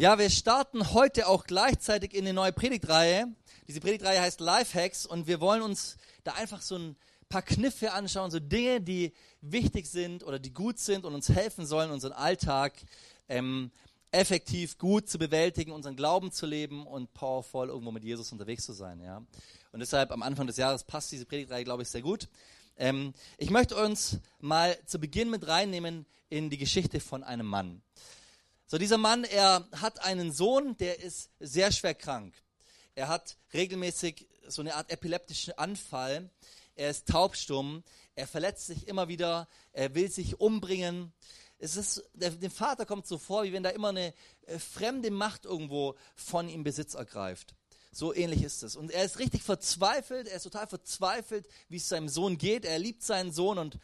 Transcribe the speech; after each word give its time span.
Ja, 0.00 0.18
wir 0.18 0.30
starten 0.30 0.94
heute 0.94 1.28
auch 1.28 1.44
gleichzeitig 1.44 2.14
in 2.14 2.24
eine 2.24 2.32
neue 2.32 2.52
Predigtreihe. 2.52 3.26
Diese 3.68 3.80
Predigtreihe 3.80 4.18
heißt 4.18 4.40
Lifehacks 4.40 5.04
und 5.04 5.26
wir 5.26 5.42
wollen 5.42 5.60
uns 5.60 5.98
da 6.24 6.32
einfach 6.36 6.62
so 6.62 6.76
ein 6.76 6.96
paar 7.28 7.42
Kniffe 7.42 7.92
anschauen, 7.92 8.30
so 8.30 8.40
Dinge, 8.40 8.80
die 8.80 9.12
wichtig 9.42 9.86
sind 9.86 10.24
oder 10.24 10.38
die 10.38 10.54
gut 10.54 10.78
sind 10.78 11.04
und 11.04 11.12
uns 11.14 11.28
helfen 11.28 11.66
sollen, 11.66 11.90
unseren 11.90 12.12
Alltag 12.12 12.72
ähm, 13.28 13.70
effektiv 14.10 14.78
gut 14.78 15.06
zu 15.06 15.18
bewältigen, 15.18 15.70
unseren 15.70 15.96
Glauben 15.96 16.32
zu 16.32 16.46
leben 16.46 16.86
und 16.86 17.12
powerful 17.12 17.68
irgendwo 17.68 17.90
mit 17.90 18.02
Jesus 18.02 18.32
unterwegs 18.32 18.64
zu 18.64 18.72
sein. 18.72 19.02
Ja? 19.02 19.18
Und 19.72 19.80
deshalb 19.80 20.12
am 20.12 20.22
Anfang 20.22 20.46
des 20.46 20.56
Jahres 20.56 20.82
passt 20.82 21.12
diese 21.12 21.26
Predigtreihe, 21.26 21.64
glaube 21.64 21.82
ich, 21.82 21.90
sehr 21.90 22.00
gut. 22.00 22.26
Ähm, 22.78 23.12
ich 23.36 23.50
möchte 23.50 23.76
uns 23.76 24.18
mal 24.38 24.78
zu 24.86 24.98
Beginn 24.98 25.28
mit 25.28 25.46
reinnehmen 25.46 26.06
in 26.30 26.48
die 26.48 26.56
Geschichte 26.56 27.00
von 27.00 27.22
einem 27.22 27.44
Mann. 27.44 27.82
So, 28.70 28.78
dieser 28.78 28.98
Mann, 28.98 29.24
er 29.24 29.66
hat 29.72 30.04
einen 30.04 30.30
Sohn, 30.30 30.76
der 30.76 31.00
ist 31.00 31.28
sehr 31.40 31.72
schwer 31.72 31.92
krank. 31.92 32.32
Er 32.94 33.08
hat 33.08 33.36
regelmäßig 33.52 34.28
so 34.46 34.62
eine 34.62 34.76
Art 34.76 34.92
epileptischen 34.92 35.58
Anfall. 35.58 36.30
Er 36.76 36.90
ist 36.90 37.08
taubstumm. 37.08 37.82
Er 38.14 38.28
verletzt 38.28 38.66
sich 38.66 38.86
immer 38.86 39.08
wieder. 39.08 39.48
Er 39.72 39.96
will 39.96 40.08
sich 40.08 40.38
umbringen. 40.38 41.12
Es 41.58 41.74
ist, 41.74 42.04
der, 42.14 42.30
dem 42.30 42.52
Vater 42.52 42.86
kommt 42.86 43.08
so 43.08 43.18
vor, 43.18 43.42
wie 43.42 43.52
wenn 43.52 43.64
da 43.64 43.70
immer 43.70 43.88
eine 43.88 44.14
äh, 44.46 44.60
fremde 44.60 45.10
Macht 45.10 45.46
irgendwo 45.46 45.96
von 46.14 46.48
ihm 46.48 46.62
Besitz 46.62 46.94
ergreift. 46.94 47.56
So 47.90 48.14
ähnlich 48.14 48.44
ist 48.44 48.62
es. 48.62 48.76
Und 48.76 48.92
er 48.92 49.04
ist 49.04 49.18
richtig 49.18 49.42
verzweifelt. 49.42 50.28
Er 50.28 50.36
ist 50.36 50.44
total 50.44 50.68
verzweifelt, 50.68 51.48
wie 51.68 51.78
es 51.78 51.88
seinem 51.88 52.08
Sohn 52.08 52.38
geht. 52.38 52.64
Er 52.64 52.78
liebt 52.78 53.02
seinen 53.02 53.32
Sohn 53.32 53.58
und 53.58 53.80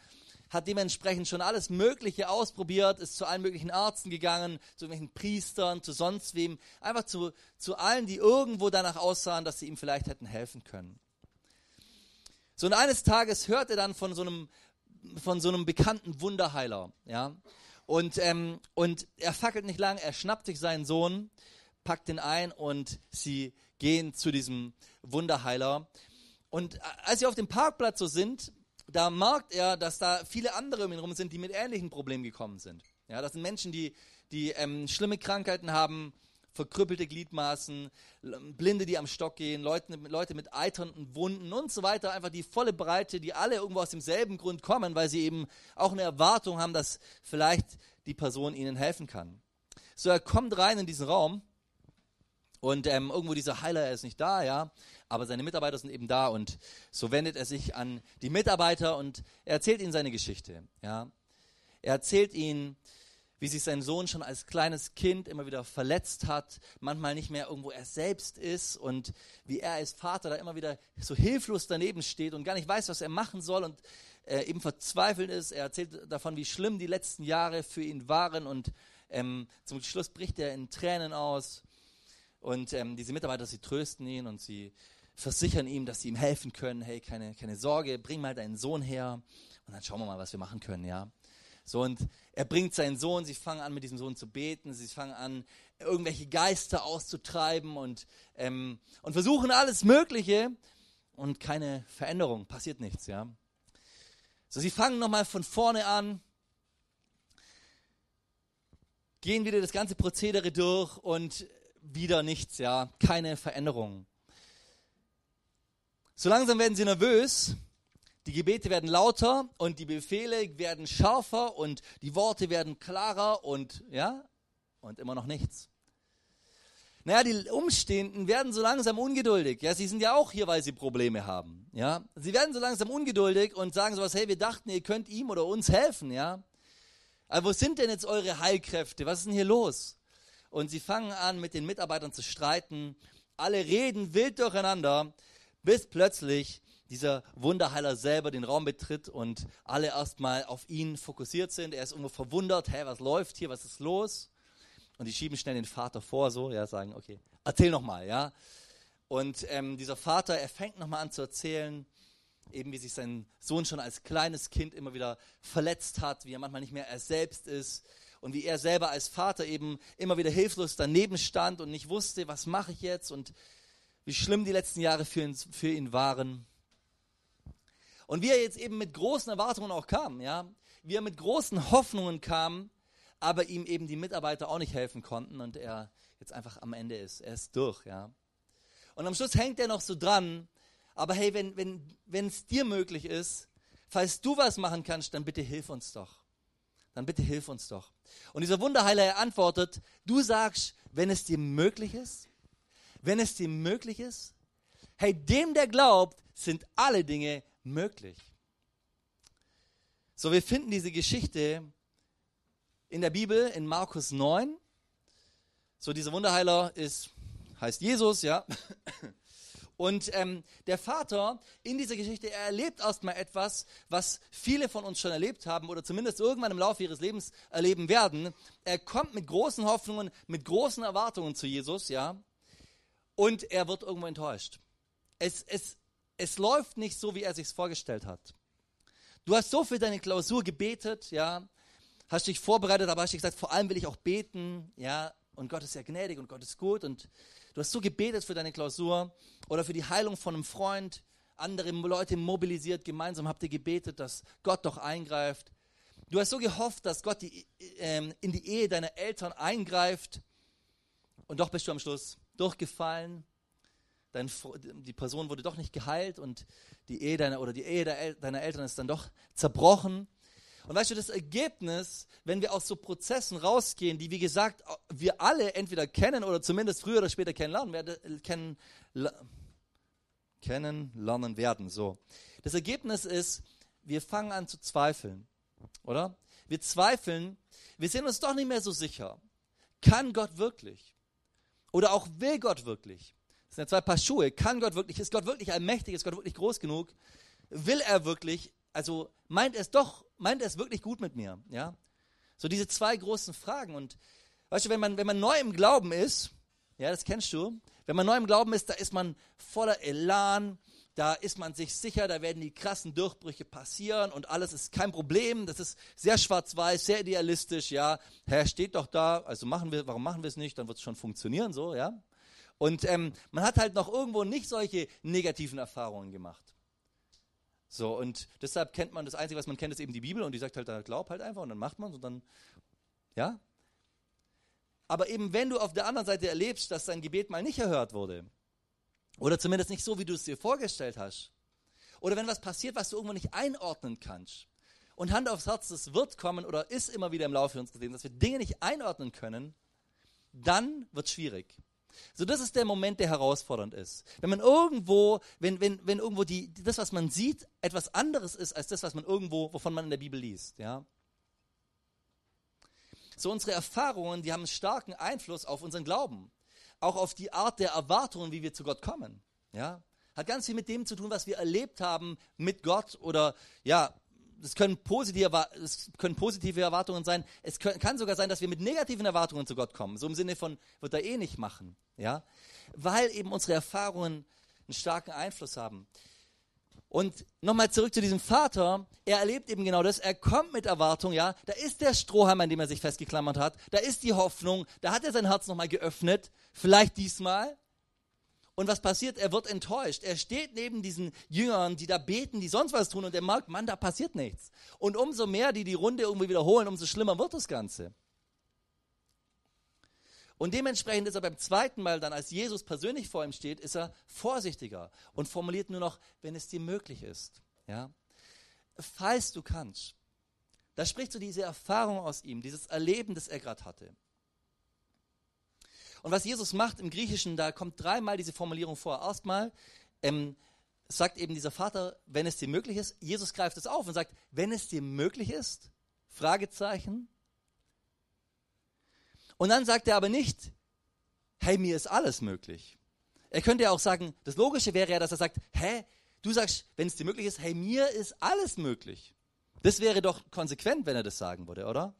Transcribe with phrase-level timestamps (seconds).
[0.49, 5.83] hat dementsprechend schon alles Mögliche ausprobiert, ist zu allen möglichen Ärzten gegangen, zu irgendwelchen Priestern,
[5.83, 10.07] zu sonst wem, einfach zu, zu allen, die irgendwo danach aussahen, dass sie ihm vielleicht
[10.07, 10.99] hätten helfen können.
[12.55, 14.49] So und eines Tages hört er dann von so einem,
[15.21, 17.35] von so einem bekannten Wunderheiler, ja,
[17.87, 21.31] und, ähm, und er fackelt nicht lang, er schnappt sich seinen Sohn,
[21.85, 25.87] packt ihn ein und sie gehen zu diesem Wunderheiler.
[26.49, 28.51] Und als sie auf dem Parkplatz so sind,
[28.87, 32.23] da merkt er, dass da viele andere um ihn herum sind, die mit ähnlichen Problemen
[32.23, 32.83] gekommen sind.
[33.07, 33.93] Ja, das sind Menschen, die,
[34.31, 36.13] die ähm, schlimme Krankheiten haben,
[36.53, 37.89] verkrüppelte Gliedmaßen,
[38.57, 42.11] Blinde, die am Stock gehen, Leute, Leute mit eiternden Wunden und so weiter.
[42.11, 45.91] Einfach die volle Breite, die alle irgendwo aus demselben Grund kommen, weil sie eben auch
[45.91, 47.65] eine Erwartung haben, dass vielleicht
[48.05, 49.41] die Person ihnen helfen kann.
[49.95, 51.41] So, er kommt rein in diesen Raum
[52.67, 54.71] und ähm, irgendwo dieser Heiler, er ist nicht da, ja
[55.09, 56.59] aber seine Mitarbeiter sind eben da und
[56.91, 60.63] so wendet er sich an die Mitarbeiter und er erzählt ihnen seine Geschichte.
[60.81, 61.09] Ja.
[61.81, 62.75] Er erzählt ihnen,
[63.39, 67.47] wie sich sein Sohn schon als kleines Kind immer wieder verletzt hat, manchmal nicht mehr
[67.47, 69.13] irgendwo er selbst ist und
[69.45, 72.89] wie er als Vater da immer wieder so hilflos daneben steht und gar nicht weiß,
[72.89, 73.79] was er machen soll und
[74.25, 75.51] äh, eben verzweifelt ist.
[75.51, 78.73] Er erzählt davon, wie schlimm die letzten Jahre für ihn waren und
[79.09, 81.61] ähm, zum Schluss bricht er in Tränen aus
[82.39, 84.73] und ähm, diese Mitarbeiter, sie trösten ihn und sie
[85.15, 86.81] versichern ihm, dass sie ihm helfen können.
[86.81, 89.21] Hey, keine, keine Sorge, bring mal deinen Sohn her
[89.65, 91.09] und dann schauen wir mal, was wir machen können, ja.
[91.65, 91.99] So, und
[92.31, 95.43] er bringt seinen Sohn, sie fangen an, mit diesem Sohn zu beten, sie fangen an,
[95.79, 100.49] irgendwelche Geister auszutreiben und, ähm, und versuchen alles Mögliche
[101.17, 103.27] und keine Veränderung, passiert nichts, ja.
[104.47, 106.21] So, sie fangen nochmal von vorne an,
[109.19, 111.47] gehen wieder das ganze Prozedere durch und
[111.93, 114.05] wieder nichts, ja, keine Veränderung.
[116.15, 117.55] So langsam werden sie nervös,
[118.25, 123.83] die Gebete werden lauter und die Befehle werden schärfer und die Worte werden klarer und
[123.89, 124.23] ja,
[124.81, 125.69] und immer noch nichts.
[127.03, 129.61] Naja, die Umstehenden werden so langsam ungeduldig.
[129.61, 131.69] Ja, sie sind ja auch hier, weil sie Probleme haben.
[131.71, 135.29] Ja, sie werden so langsam ungeduldig und sagen sowas, hey, wir dachten, ihr könnt ihm
[135.29, 136.11] oder uns helfen.
[136.11, 136.43] Ja,
[137.29, 139.05] aber wo sind denn jetzt eure Heilkräfte?
[139.05, 139.96] Was ist denn hier los?
[140.57, 142.95] Und sie fangen an, mit den Mitarbeitern zu streiten.
[143.35, 145.13] Alle reden wild durcheinander
[145.61, 151.75] bis plötzlich dieser Wunderheiler selber den Raum betritt und alle erstmal auf ihn fokussiert sind.
[151.75, 154.31] Er ist irgendwo verwundert, hä, was läuft hier, was ist los?
[154.97, 158.33] Und die schieben schnell den Vater vor, so, ja, sagen, okay, erzähl nochmal, ja.
[159.09, 161.85] Und ähm, dieser Vater, er fängt nochmal an zu erzählen,
[162.51, 166.39] eben wie sich sein Sohn schon als kleines Kind immer wieder verletzt hat, wie er
[166.39, 167.85] manchmal nicht mehr er selbst ist
[168.21, 172.27] und wie er selber als Vater eben immer wieder hilflos daneben stand und nicht wusste,
[172.27, 173.33] was mache ich jetzt und
[174.05, 176.45] wie schlimm die letzten Jahre für ihn, für ihn waren.
[178.05, 180.49] Und wie er jetzt eben mit großen Erwartungen auch kam, ja,
[180.83, 182.69] wie er mit großen Hoffnungen kam,
[183.19, 186.95] aber ihm eben die Mitarbeiter auch nicht helfen konnten und er jetzt einfach am Ende
[186.95, 187.21] ist.
[187.21, 188.11] Er ist durch, ja.
[188.95, 190.47] Und am Schluss hängt er noch so dran,
[190.95, 193.47] aber hey, wenn wenn wenn es dir möglich ist,
[193.87, 196.26] falls du was machen kannst, dann bitte hilf uns doch.
[196.97, 197.91] Dann bitte hilf uns doch.
[198.33, 202.27] Und dieser Wunderheiler er antwortet, du sagst, wenn es dir möglich ist,
[203.03, 204.33] wenn es dir möglich ist?
[204.95, 208.17] Hey, dem, der glaubt, sind alle Dinge möglich.
[210.15, 211.71] So, wir finden diese Geschichte
[212.89, 214.57] in der Bibel in Markus 9.
[215.77, 217.11] So, dieser Wunderheiler ist,
[217.61, 218.43] heißt Jesus, ja.
[219.77, 224.99] Und ähm, der Vater in dieser Geschichte, er erlebt erstmal etwas, was viele von uns
[224.99, 228.33] schon erlebt haben oder zumindest irgendwann im Laufe ihres Lebens erleben werden.
[228.63, 232.17] Er kommt mit großen Hoffnungen, mit großen Erwartungen zu Jesus, ja
[233.17, 234.59] und er wird irgendwo enttäuscht.
[235.19, 235.75] Es, es,
[236.15, 238.35] es läuft nicht so, wie er sich vorgestellt hat.
[239.25, 241.45] Du hast so für deine Klausur gebetet, ja,
[242.07, 245.49] hast dich vorbereitet, aber hast dich gesagt, vor allem will ich auch beten, ja, und
[245.49, 247.07] Gott ist sehr gnädig und Gott ist gut und
[247.53, 249.15] du hast so gebetet für deine Klausur
[249.47, 251.03] oder für die Heilung von einem Freund,
[251.37, 255.51] andere Leute mobilisiert, gemeinsam habt ihr gebetet, dass Gott doch eingreift.
[256.09, 257.45] Du hast so gehofft, dass Gott die,
[257.79, 260.21] äh, in die Ehe deiner Eltern eingreift
[261.27, 263.23] und doch bist du am Schluss durchgefallen.
[264.13, 264.31] Dein,
[264.73, 266.47] die Person wurde doch nicht geheilt und
[266.87, 270.07] die Ehe deiner oder die Ehe deiner Eltern ist dann doch zerbrochen.
[270.67, 275.21] Und weißt du, das Ergebnis, wenn wir aus so Prozessen rausgehen, die wie gesagt wir
[275.21, 278.57] alle entweder kennen oder zumindest früher oder später kennenlernen werden, kennen,
[280.41, 281.69] kennenlernen werden.
[281.69, 281.97] So.
[282.43, 283.43] Das Ergebnis ist,
[283.83, 285.25] wir fangen an zu zweifeln,
[285.83, 286.17] oder?
[286.47, 287.37] Wir zweifeln,
[287.77, 289.21] wir sind uns doch nicht mehr so sicher.
[289.81, 290.93] Kann Gott wirklich?
[291.71, 293.15] Oder auch will Gott wirklich?
[293.47, 294.31] Das sind ja zwei Paar Schuhe.
[294.31, 294.99] Kann Gott wirklich?
[294.99, 295.93] Ist Gott wirklich allmächtig?
[295.93, 296.93] Ist Gott wirklich groß genug?
[297.49, 298.51] Will er wirklich?
[298.77, 301.39] Also meint er es doch, meint er es wirklich gut mit mir?
[301.49, 301.75] Ja?
[302.37, 303.73] So diese zwei großen Fragen.
[303.73, 303.97] Und
[304.51, 306.29] weißt du, wenn man, wenn man neu im Glauben ist,
[306.77, 310.59] ja, das kennst du, wenn man neu im Glauben ist, da ist man voller Elan,
[310.93, 314.91] da ist man sich sicher, da werden die krassen Durchbrüche passieren und alles ist kein
[314.91, 315.47] Problem.
[315.47, 317.97] Das ist sehr schwarz-weiß, sehr idealistisch, ja.
[318.27, 320.55] Herr steht doch da, also machen wir, warum machen wir es nicht?
[320.55, 321.99] Dann wird es schon funktionieren, so, ja.
[322.59, 326.53] Und ähm, man hat halt noch irgendwo nicht solche negativen Erfahrungen gemacht.
[327.69, 330.31] So, und deshalb kennt man das Einzige, was man kennt, ist eben die Bibel und
[330.31, 332.21] die sagt halt, da glaub halt einfach und dann macht man es und dann,
[333.15, 333.39] ja.
[334.87, 337.93] Aber eben, wenn du auf der anderen Seite erlebst, dass dein Gebet mal nicht erhört
[337.93, 338.25] wurde,
[339.19, 341.31] oder zumindest nicht so, wie du es dir vorgestellt hast.
[341.99, 344.47] Oder wenn was passiert, was du irgendwo nicht einordnen kannst.
[344.95, 348.01] Und Hand aufs Herz, das wird kommen oder ist immer wieder im Laufe unseres Lebens,
[348.01, 349.53] dass wir Dinge nicht einordnen können,
[350.33, 351.55] dann wird es schwierig.
[352.13, 354.05] So, das ist der Moment, der herausfordernd ist.
[354.19, 358.53] Wenn man irgendwo, wenn, wenn, wenn irgendwo die, das, was man sieht, etwas anderes ist
[358.53, 360.85] als das, was man irgendwo, wovon man in der Bibel liest, ja.
[363.19, 366.31] So, unsere Erfahrungen, die haben einen starken Einfluss auf unseren Glauben
[366.79, 369.21] auch auf die Art der Erwartungen, wie wir zu Gott kommen.
[369.51, 369.81] Ja?
[370.15, 373.93] Hat ganz viel mit dem zu tun, was wir erlebt haben mit Gott oder ja,
[374.43, 377.23] es können positive, es können positive Erwartungen sein.
[377.43, 379.97] Es können, kann sogar sein, dass wir mit negativen Erwartungen zu Gott kommen.
[379.97, 381.75] So im Sinne von, wird er eh nicht machen.
[381.97, 382.23] Ja?
[382.75, 384.25] Weil eben unsere Erfahrungen
[384.67, 385.87] einen starken Einfluss haben.
[386.89, 388.87] Und nochmal zurück zu diesem Vater.
[389.05, 389.99] Er erlebt eben genau das.
[389.99, 391.35] Er kommt mit Erwartung, ja.
[391.45, 393.55] Da ist der Strohhalm, an dem er sich festgeklammert hat.
[393.71, 394.65] Da ist die Hoffnung.
[394.79, 396.31] Da hat er sein Herz nochmal geöffnet.
[396.53, 397.57] Vielleicht diesmal.
[398.57, 399.19] Und was passiert?
[399.19, 400.03] Er wird enttäuscht.
[400.03, 403.05] Er steht neben diesen Jüngern, die da beten, die sonst was tun.
[403.05, 404.49] Und er merkt, Mann, da passiert nichts.
[404.79, 407.93] Und umso mehr die die Runde irgendwie wiederholen, umso schlimmer wird das Ganze.
[410.39, 413.75] Und dementsprechend ist er beim zweiten Mal dann, als Jesus persönlich vor ihm steht, ist
[413.75, 417.43] er vorsichtiger und formuliert nur noch, wenn es dir möglich ist.
[417.67, 417.91] Ja?
[418.79, 419.93] Falls du kannst.
[420.73, 423.95] Da spricht so diese Erfahrung aus ihm, dieses Erleben, das er gerade hatte.
[426.07, 429.01] Und was Jesus macht im Griechischen, da kommt dreimal diese Formulierung vor.
[429.01, 429.51] Erstmal
[430.01, 430.37] ähm,
[430.87, 432.95] sagt eben dieser Vater, wenn es dir möglich ist.
[433.01, 435.69] Jesus greift es auf und sagt, wenn es dir möglich ist,
[436.07, 437.09] Fragezeichen,
[439.35, 440.53] und dann sagt er aber nicht,
[441.39, 442.79] hey, mir ist alles möglich.
[443.29, 445.83] Er könnte ja auch sagen, das Logische wäre ja, dass er sagt, hä,
[446.21, 449.13] du sagst, wenn es dir möglich ist, hey, mir ist alles möglich.
[449.61, 451.93] Das wäre doch konsequent, wenn er das sagen würde, oder?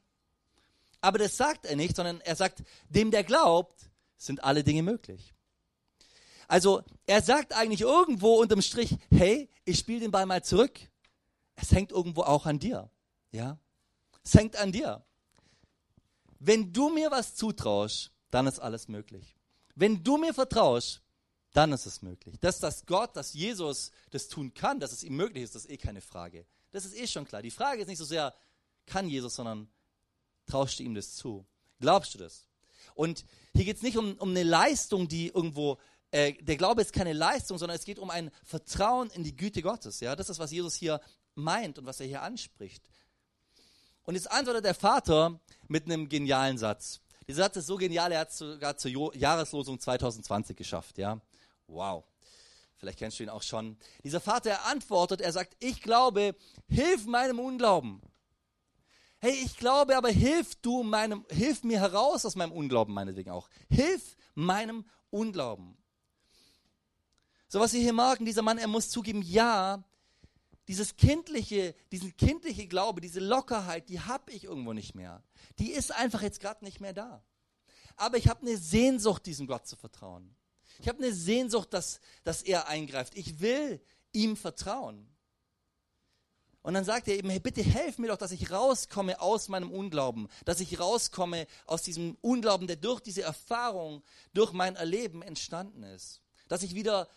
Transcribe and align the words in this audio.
Aber 1.01 1.17
das 1.17 1.35
sagt 1.35 1.65
er 1.65 1.75
nicht, 1.75 1.97
sondern 1.97 2.21
er 2.21 2.37
sagt, 2.37 2.63
dem, 2.87 3.11
der 3.11 3.25
glaubt, 3.25 3.89
sind 4.17 4.43
alle 4.43 4.63
Dinge 4.63 4.83
möglich. 4.83 5.33
Also 6.47 6.81
er 7.05 7.21
sagt 7.21 7.53
eigentlich 7.53 7.81
irgendwo 7.81 8.35
unterm 8.35 8.61
Strich, 8.61 8.95
hey, 9.11 9.49
ich 9.65 9.79
spiele 9.79 9.99
den 9.99 10.11
Ball 10.11 10.25
mal 10.25 10.43
zurück. 10.43 10.79
Es 11.55 11.71
hängt 11.71 11.91
irgendwo 11.91 12.21
auch 12.21 12.45
an 12.45 12.59
dir. 12.59 12.89
Ja? 13.31 13.59
Es 14.23 14.33
hängt 14.33 14.55
an 14.55 14.71
dir. 14.71 15.03
Wenn 16.39 16.71
du 16.71 16.89
mir 16.89 17.11
was 17.11 17.35
zutraust, 17.35 18.11
dann 18.31 18.47
ist 18.47 18.59
alles 18.59 18.87
möglich. 18.87 19.35
Wenn 19.75 20.03
du 20.03 20.17
mir 20.17 20.33
vertraust, 20.33 21.01
dann 21.53 21.71
ist 21.71 21.85
es 21.85 22.01
möglich. 22.01 22.39
Dass 22.39 22.59
das 22.59 22.85
Gott, 22.85 23.15
dass 23.15 23.33
Jesus 23.33 23.91
das 24.11 24.27
tun 24.27 24.53
kann, 24.53 24.79
dass 24.79 24.91
es 24.91 25.03
ihm 25.03 25.15
möglich 25.15 25.43
ist, 25.43 25.55
das 25.55 25.65
ist 25.65 25.71
eh 25.71 25.77
keine 25.77 26.01
Frage. 26.01 26.45
Das 26.71 26.85
ist 26.85 26.95
eh 26.95 27.07
schon 27.07 27.25
klar. 27.25 27.41
Die 27.41 27.51
Frage 27.51 27.81
ist 27.81 27.87
nicht 27.87 27.97
so 27.97 28.05
sehr, 28.05 28.33
kann 28.85 29.09
Jesus, 29.09 29.35
sondern 29.35 29.69
traust 30.45 30.79
du 30.79 30.83
ihm 30.83 30.93
das 30.93 31.15
zu? 31.15 31.45
Glaubst 31.79 32.13
du 32.13 32.19
das? 32.19 32.47
Und 32.97 33.25
hier 33.53 33.65
geht 33.65 33.77
es 33.77 33.83
nicht 33.83 33.97
um, 33.97 34.15
um 34.17 34.31
eine 34.31 34.43
Leistung, 34.43 35.07
die 35.07 35.27
irgendwo, 35.27 35.77
äh, 36.11 36.33
der 36.33 36.57
Glaube 36.57 36.81
ist 36.81 36.93
keine 36.93 37.13
Leistung, 37.13 37.57
sondern 37.57 37.77
es 37.77 37.85
geht 37.85 37.99
um 37.99 38.09
ein 38.09 38.31
Vertrauen 38.43 39.09
in 39.11 39.23
die 39.23 39.35
Güte 39.35 39.61
Gottes. 39.61 39.99
Ja, 39.99 40.15
das 40.15 40.29
ist, 40.29 40.39
was 40.39 40.51
Jesus 40.51 40.75
hier 40.75 40.99
meint 41.35 41.77
und 41.77 41.85
was 41.85 41.99
er 41.99 42.07
hier 42.07 42.23
anspricht. 42.23 42.83
Und 44.03 44.15
jetzt 44.15 44.31
antwortet 44.31 44.65
der 44.65 44.73
Vater 44.73 45.39
mit 45.67 45.85
einem 45.85 46.09
genialen 46.09 46.57
Satz. 46.57 47.01
Dieser 47.27 47.43
Satz 47.43 47.57
ist 47.57 47.67
so 47.67 47.75
genial, 47.75 48.11
er 48.11 48.21
hat 48.21 48.29
es 48.29 48.37
sogar 48.37 48.77
zur 48.77 49.15
Jahreslosung 49.15 49.79
2020 49.79 50.57
geschafft. 50.57 50.97
Ja? 50.97 51.21
Wow. 51.67 52.03
Vielleicht 52.77 52.99
kennst 52.99 53.19
du 53.19 53.23
ihn 53.23 53.29
auch 53.29 53.43
schon. 53.43 53.77
Dieser 54.03 54.21
Vater, 54.21 54.51
er 54.51 54.65
antwortet, 54.65 55.21
er 55.21 55.31
sagt, 55.31 55.55
ich 55.59 55.81
glaube, 55.81 56.35
hilf 56.67 57.05
meinem 57.05 57.39
Unglauben. 57.39 58.01
Hey, 59.19 59.33
ich 59.43 59.57
glaube, 59.57 59.97
aber 59.97 60.09
hilf 60.09 60.55
du 60.61 60.83
meinem, 60.83 61.25
hilf 61.29 61.63
mir 61.63 61.79
heraus 61.79 62.25
aus 62.25 62.35
meinem 62.35 62.51
Unglauben, 62.51 62.93
meinetwegen 62.93 63.31
auch. 63.31 63.49
Hilf 63.69 64.15
meinem 64.35 64.85
Unglauben. 65.09 65.75
So 67.47 67.59
was 67.59 67.71
Sie 67.71 67.81
hier 67.81 67.93
merken, 67.93 68.25
dieser 68.25 68.41
Mann, 68.41 68.57
er 68.57 68.67
muss 68.67 68.89
zugeben, 68.89 69.21
ja, 69.21 69.83
dieses 70.67 70.97
kindliche, 70.97 71.73
diesen 71.91 72.15
kindliche 72.17 72.67
Glaube, 72.67 73.01
diese 73.01 73.21
Lockerheit, 73.21 73.89
die 73.89 74.01
habe 74.01 74.31
ich 74.31 74.43
irgendwo 74.43 74.73
nicht 74.73 74.95
mehr. 74.95 75.23
Die 75.59 75.71
ist 75.71 75.91
einfach 75.91 76.21
jetzt 76.21 76.41
gerade 76.41 76.63
nicht 76.63 76.81
mehr 76.81 76.93
da. 76.93 77.23
Aber 77.95 78.17
ich 78.17 78.27
habe 78.27 78.41
eine 78.41 78.57
Sehnsucht, 78.57 79.25
diesem 79.25 79.47
Gott 79.47 79.65
zu 79.65 79.75
vertrauen. 79.77 80.35
Ich 80.79 80.87
habe 80.87 80.99
eine 80.99 81.13
Sehnsucht, 81.13 81.73
dass, 81.73 82.01
dass 82.23 82.43
er 82.43 82.67
eingreift. 82.67 83.15
Ich 83.15 83.39
will 83.39 83.81
ihm 84.11 84.35
vertrauen. 84.35 85.09
Und 86.67 86.73
dann 86.73 86.83
sagt 86.83 87.07
er 87.07 87.15
eben, 87.15 87.29
hey, 87.29 87.39
bitte 87.39 87.63
helf 87.63 87.97
mir 87.97 88.07
doch, 88.09 88.17
dass 88.17 88.33
ich 88.33 88.51
rauskomme 88.51 89.21
aus 89.21 89.47
meinem 89.47 89.71
Unglauben, 89.71 90.27
dass 90.43 90.59
ich 90.59 90.77
rauskomme 90.77 91.47
aus 91.65 91.81
diesem 91.81 92.17
Unglauben, 92.19 92.67
der 92.67 92.75
durch 92.75 92.99
diese 92.99 93.21
Erfahrung, 93.21 94.03
durch 94.33 94.51
mein 94.51 94.75
Erleben 94.75 95.21
entstanden 95.21 95.83
ist. 95.83 96.19
Dass 96.49 96.63
ich 96.63 96.75
wieder 96.75 97.07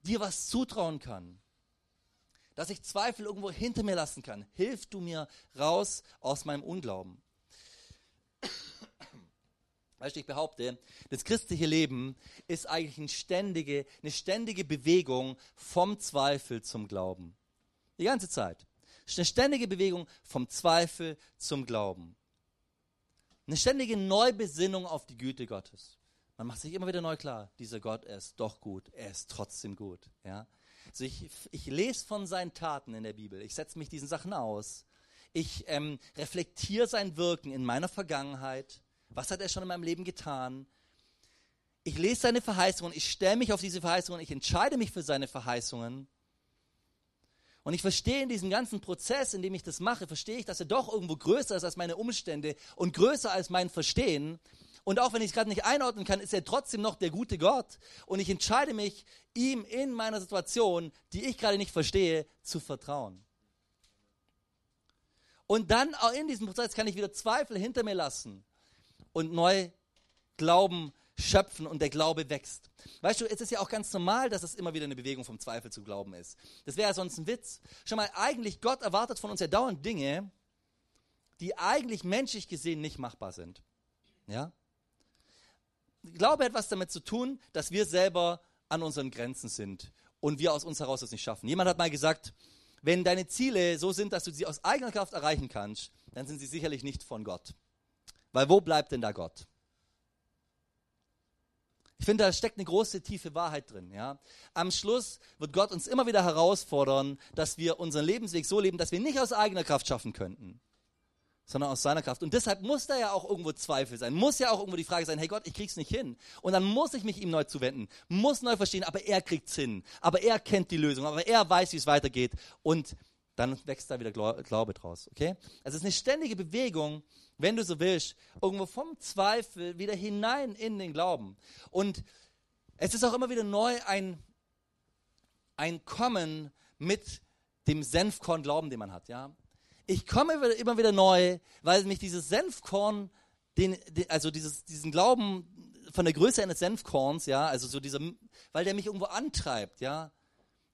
dir 0.00 0.20
was 0.20 0.46
zutrauen 0.46 0.98
kann. 0.98 1.38
Dass 2.54 2.70
ich 2.70 2.82
Zweifel 2.84 3.26
irgendwo 3.26 3.50
hinter 3.50 3.82
mir 3.82 3.96
lassen 3.96 4.22
kann. 4.22 4.46
Hilf 4.54 4.86
du 4.86 5.00
mir 5.00 5.28
raus 5.58 6.02
aus 6.20 6.46
meinem 6.46 6.62
Unglauben. 6.62 7.20
Weißt 9.98 10.16
du, 10.16 10.20
ich 10.20 10.26
behaupte, 10.26 10.78
das 11.10 11.24
christliche 11.24 11.66
Leben 11.66 12.16
ist 12.48 12.66
eigentlich 12.66 12.96
eine 12.96 13.10
ständige, 13.10 13.84
eine 14.02 14.10
ständige 14.10 14.64
Bewegung 14.64 15.36
vom 15.54 16.00
Zweifel 16.00 16.62
zum 16.62 16.88
Glauben. 16.88 17.36
Die 17.98 18.04
ganze 18.04 18.30
Zeit. 18.30 18.66
Eine 19.14 19.24
ständige 19.24 19.68
Bewegung 19.68 20.06
vom 20.22 20.48
Zweifel 20.48 21.16
zum 21.36 21.64
Glauben. 21.66 22.16
Eine 23.46 23.56
ständige 23.56 23.96
Neubesinnung 23.96 24.86
auf 24.86 25.06
die 25.06 25.16
Güte 25.16 25.46
Gottes. 25.46 25.98
Man 26.36 26.48
macht 26.48 26.60
sich 26.60 26.74
immer 26.74 26.86
wieder 26.86 27.00
neu 27.00 27.16
klar, 27.16 27.50
dieser 27.58 27.80
Gott, 27.80 28.04
er 28.04 28.18
ist 28.18 28.38
doch 28.40 28.60
gut, 28.60 28.88
er 28.92 29.10
ist 29.10 29.30
trotzdem 29.30 29.74
gut. 29.76 30.10
Ja? 30.24 30.46
Also 30.86 31.04
ich, 31.04 31.30
ich 31.50 31.66
lese 31.66 32.04
von 32.04 32.26
seinen 32.26 32.52
Taten 32.52 32.92
in 32.94 33.04
der 33.04 33.14
Bibel, 33.14 33.40
ich 33.40 33.54
setze 33.54 33.78
mich 33.78 33.88
diesen 33.88 34.08
Sachen 34.08 34.32
aus, 34.32 34.84
ich 35.32 35.64
ähm, 35.68 35.98
reflektiere 36.16 36.86
sein 36.86 37.16
Wirken 37.16 37.52
in 37.52 37.64
meiner 37.64 37.88
Vergangenheit, 37.88 38.82
was 39.08 39.30
hat 39.30 39.40
er 39.40 39.48
schon 39.48 39.62
in 39.62 39.68
meinem 39.68 39.82
Leben 39.82 40.04
getan. 40.04 40.66
Ich 41.84 41.96
lese 41.96 42.22
seine 42.22 42.42
Verheißungen, 42.42 42.92
ich 42.94 43.10
stelle 43.10 43.36
mich 43.36 43.52
auf 43.52 43.60
diese 43.60 43.80
Verheißungen, 43.80 44.20
ich 44.20 44.30
entscheide 44.30 44.76
mich 44.76 44.90
für 44.90 45.02
seine 45.02 45.28
Verheißungen 45.28 46.08
und 47.66 47.74
ich 47.74 47.82
verstehe 47.82 48.22
in 48.22 48.28
diesem 48.28 48.48
ganzen 48.48 48.80
Prozess, 48.80 49.34
in 49.34 49.42
dem 49.42 49.52
ich 49.52 49.64
das 49.64 49.80
mache, 49.80 50.06
verstehe 50.06 50.38
ich, 50.38 50.44
dass 50.44 50.60
er 50.60 50.66
doch 50.66 50.92
irgendwo 50.92 51.16
größer 51.16 51.56
ist 51.56 51.64
als 51.64 51.76
meine 51.76 51.96
Umstände 51.96 52.54
und 52.76 52.94
größer 52.94 53.32
als 53.32 53.50
mein 53.50 53.70
Verstehen. 53.70 54.38
Und 54.84 55.00
auch 55.00 55.12
wenn 55.12 55.20
ich 55.20 55.30
es 55.30 55.34
gerade 55.34 55.48
nicht 55.48 55.64
einordnen 55.64 56.04
kann, 56.04 56.20
ist 56.20 56.32
er 56.32 56.44
trotzdem 56.44 56.80
noch 56.80 56.94
der 56.94 57.10
gute 57.10 57.38
Gott. 57.38 57.80
Und 58.06 58.20
ich 58.20 58.30
entscheide 58.30 58.72
mich, 58.72 59.04
ihm 59.34 59.64
in 59.64 59.90
meiner 59.90 60.20
Situation, 60.20 60.92
die 61.12 61.24
ich 61.24 61.38
gerade 61.38 61.58
nicht 61.58 61.72
verstehe, 61.72 62.28
zu 62.40 62.60
vertrauen. 62.60 63.24
Und 65.48 65.72
dann 65.72 65.92
auch 65.96 66.12
in 66.12 66.28
diesem 66.28 66.46
Prozess 66.46 66.72
kann 66.72 66.86
ich 66.86 66.94
wieder 66.94 67.10
Zweifel 67.10 67.58
hinter 67.58 67.82
mir 67.82 67.94
lassen 67.94 68.44
und 69.12 69.32
neu 69.32 69.70
glauben, 70.36 70.92
schöpfen 71.18 71.66
und 71.66 71.80
der 71.80 71.90
Glaube 71.90 72.28
wächst. 72.28 72.70
Weißt 73.00 73.20
du, 73.20 73.24
es 73.24 73.40
ist 73.40 73.50
ja 73.50 73.60
auch 73.60 73.68
ganz 73.68 73.92
normal, 73.92 74.28
dass 74.28 74.42
es 74.42 74.54
immer 74.54 74.74
wieder 74.74 74.84
eine 74.84 74.96
Bewegung 74.96 75.24
vom 75.24 75.38
Zweifel 75.38 75.72
zu 75.72 75.82
glauben 75.82 76.14
ist. 76.14 76.36
Das 76.64 76.76
wäre 76.76 76.88
ja 76.88 76.94
sonst 76.94 77.18
ein 77.18 77.26
Witz. 77.26 77.60
Schau 77.84 77.96
mal, 77.96 78.10
eigentlich 78.14 78.60
Gott 78.60 78.82
erwartet 78.82 79.18
von 79.18 79.30
uns 79.30 79.40
ja 79.40 79.46
dauernd 79.46 79.84
Dinge, 79.84 80.30
die 81.40 81.56
eigentlich 81.56 82.04
menschlich 82.04 82.48
gesehen 82.48 82.80
nicht 82.80 82.98
machbar 82.98 83.32
sind. 83.32 83.62
Ja? 84.26 84.52
Glaube 86.02 86.44
hat 86.44 86.54
was 86.54 86.68
damit 86.68 86.90
zu 86.90 87.00
tun, 87.00 87.40
dass 87.52 87.70
wir 87.70 87.86
selber 87.86 88.40
an 88.68 88.82
unseren 88.82 89.10
Grenzen 89.10 89.48
sind 89.48 89.92
und 90.20 90.38
wir 90.38 90.52
aus 90.52 90.64
uns 90.64 90.80
heraus 90.80 91.00
das 91.00 91.10
nicht 91.10 91.22
schaffen. 91.22 91.48
Jemand 91.48 91.68
hat 91.68 91.78
mal 91.78 91.90
gesagt, 91.90 92.34
wenn 92.82 93.04
deine 93.04 93.26
Ziele 93.26 93.78
so 93.78 93.92
sind, 93.92 94.12
dass 94.12 94.24
du 94.24 94.30
sie 94.30 94.46
aus 94.46 94.62
eigener 94.64 94.92
Kraft 94.92 95.12
erreichen 95.12 95.48
kannst, 95.48 95.90
dann 96.12 96.26
sind 96.26 96.38
sie 96.38 96.46
sicherlich 96.46 96.84
nicht 96.84 97.02
von 97.02 97.24
Gott. 97.24 97.54
Weil 98.32 98.48
wo 98.48 98.60
bleibt 98.60 98.92
denn 98.92 99.00
da 99.00 99.12
Gott? 99.12 99.46
Ich 101.98 102.04
finde, 102.04 102.24
da 102.24 102.32
steckt 102.32 102.58
eine 102.58 102.64
große, 102.64 103.00
tiefe 103.00 103.34
Wahrheit 103.34 103.70
drin. 103.70 103.90
Ja? 103.90 104.18
Am 104.54 104.70
Schluss 104.70 105.18
wird 105.38 105.52
Gott 105.52 105.72
uns 105.72 105.86
immer 105.86 106.06
wieder 106.06 106.24
herausfordern, 106.24 107.18
dass 107.34 107.56
wir 107.58 107.80
unseren 107.80 108.04
Lebensweg 108.04 108.44
so 108.44 108.60
leben, 108.60 108.78
dass 108.78 108.92
wir 108.92 109.00
nicht 109.00 109.18
aus 109.18 109.32
eigener 109.32 109.64
Kraft 109.64 109.86
schaffen 109.88 110.12
könnten, 110.12 110.60
sondern 111.46 111.70
aus 111.70 111.80
seiner 111.80 112.02
Kraft. 112.02 112.22
Und 112.22 112.34
deshalb 112.34 112.60
muss 112.60 112.86
da 112.86 112.98
ja 112.98 113.12
auch 113.12 113.28
irgendwo 113.28 113.52
Zweifel 113.52 113.96
sein, 113.96 114.12
muss 114.12 114.38
ja 114.38 114.50
auch 114.50 114.58
irgendwo 114.58 114.76
die 114.76 114.84
Frage 114.84 115.06
sein, 115.06 115.18
hey 115.18 115.28
Gott, 115.28 115.46
ich 115.46 115.54
krieg's 115.54 115.76
nicht 115.76 115.88
hin. 115.88 116.16
Und 116.42 116.52
dann 116.52 116.64
muss 116.64 116.92
ich 116.92 117.02
mich 117.02 117.22
ihm 117.22 117.30
neu 117.30 117.44
zuwenden, 117.44 117.88
muss 118.08 118.42
neu 118.42 118.56
verstehen, 118.56 118.84
aber 118.84 119.02
er 119.06 119.22
kriegt's 119.22 119.54
hin, 119.54 119.82
aber 120.02 120.22
er 120.22 120.38
kennt 120.38 120.70
die 120.70 120.76
Lösung, 120.76 121.06
aber 121.06 121.26
er 121.26 121.48
weiß, 121.48 121.72
wie 121.72 121.78
es 121.78 121.86
weitergeht. 121.86 122.32
Und 122.62 122.94
dann 123.36 123.58
wächst 123.66 123.90
da 123.90 124.00
wieder 124.00 124.12
Glaube 124.12 124.74
draus. 124.74 125.08
Okay? 125.12 125.36
Also 125.62 125.76
es 125.76 125.82
ist 125.82 125.82
eine 125.82 125.92
ständige 125.92 126.36
Bewegung 126.36 127.02
wenn 127.38 127.56
du 127.56 127.64
so 127.64 127.78
willst, 127.78 128.16
irgendwo 128.40 128.66
vom 128.66 128.98
Zweifel 128.98 129.78
wieder 129.78 129.94
hinein 129.94 130.54
in 130.54 130.78
den 130.78 130.92
Glauben. 130.92 131.36
Und 131.70 132.02
es 132.76 132.94
ist 132.94 133.04
auch 133.04 133.14
immer 133.14 133.30
wieder 133.30 133.44
neu 133.44 133.78
ein, 133.86 134.18
ein 135.56 135.84
Kommen 135.84 136.50
mit 136.78 137.20
dem 137.68 137.82
Senfkorn-Glauben, 137.82 138.70
den 138.70 138.78
man 138.78 138.92
hat. 138.92 139.08
Ja? 139.08 139.34
Ich 139.86 140.06
komme 140.06 140.34
immer 140.34 140.78
wieder 140.78 140.92
neu, 140.92 141.38
weil 141.62 141.84
mich 141.84 141.98
dieses 141.98 142.28
Senfkorn, 142.28 143.10
den, 143.58 143.76
den, 143.90 144.08
also 144.10 144.30
dieses, 144.30 144.64
diesen 144.64 144.92
Glauben 144.92 145.46
von 145.92 146.04
der 146.04 146.14
Größe 146.14 146.42
eines 146.42 146.58
Senfkorns, 146.58 147.26
ja, 147.26 147.46
also 147.46 147.66
so 147.66 147.80
dieser, 147.80 148.00
weil 148.52 148.64
der 148.64 148.74
mich 148.74 148.86
irgendwo 148.86 149.06
antreibt, 149.06 149.80
ja. 149.80 150.12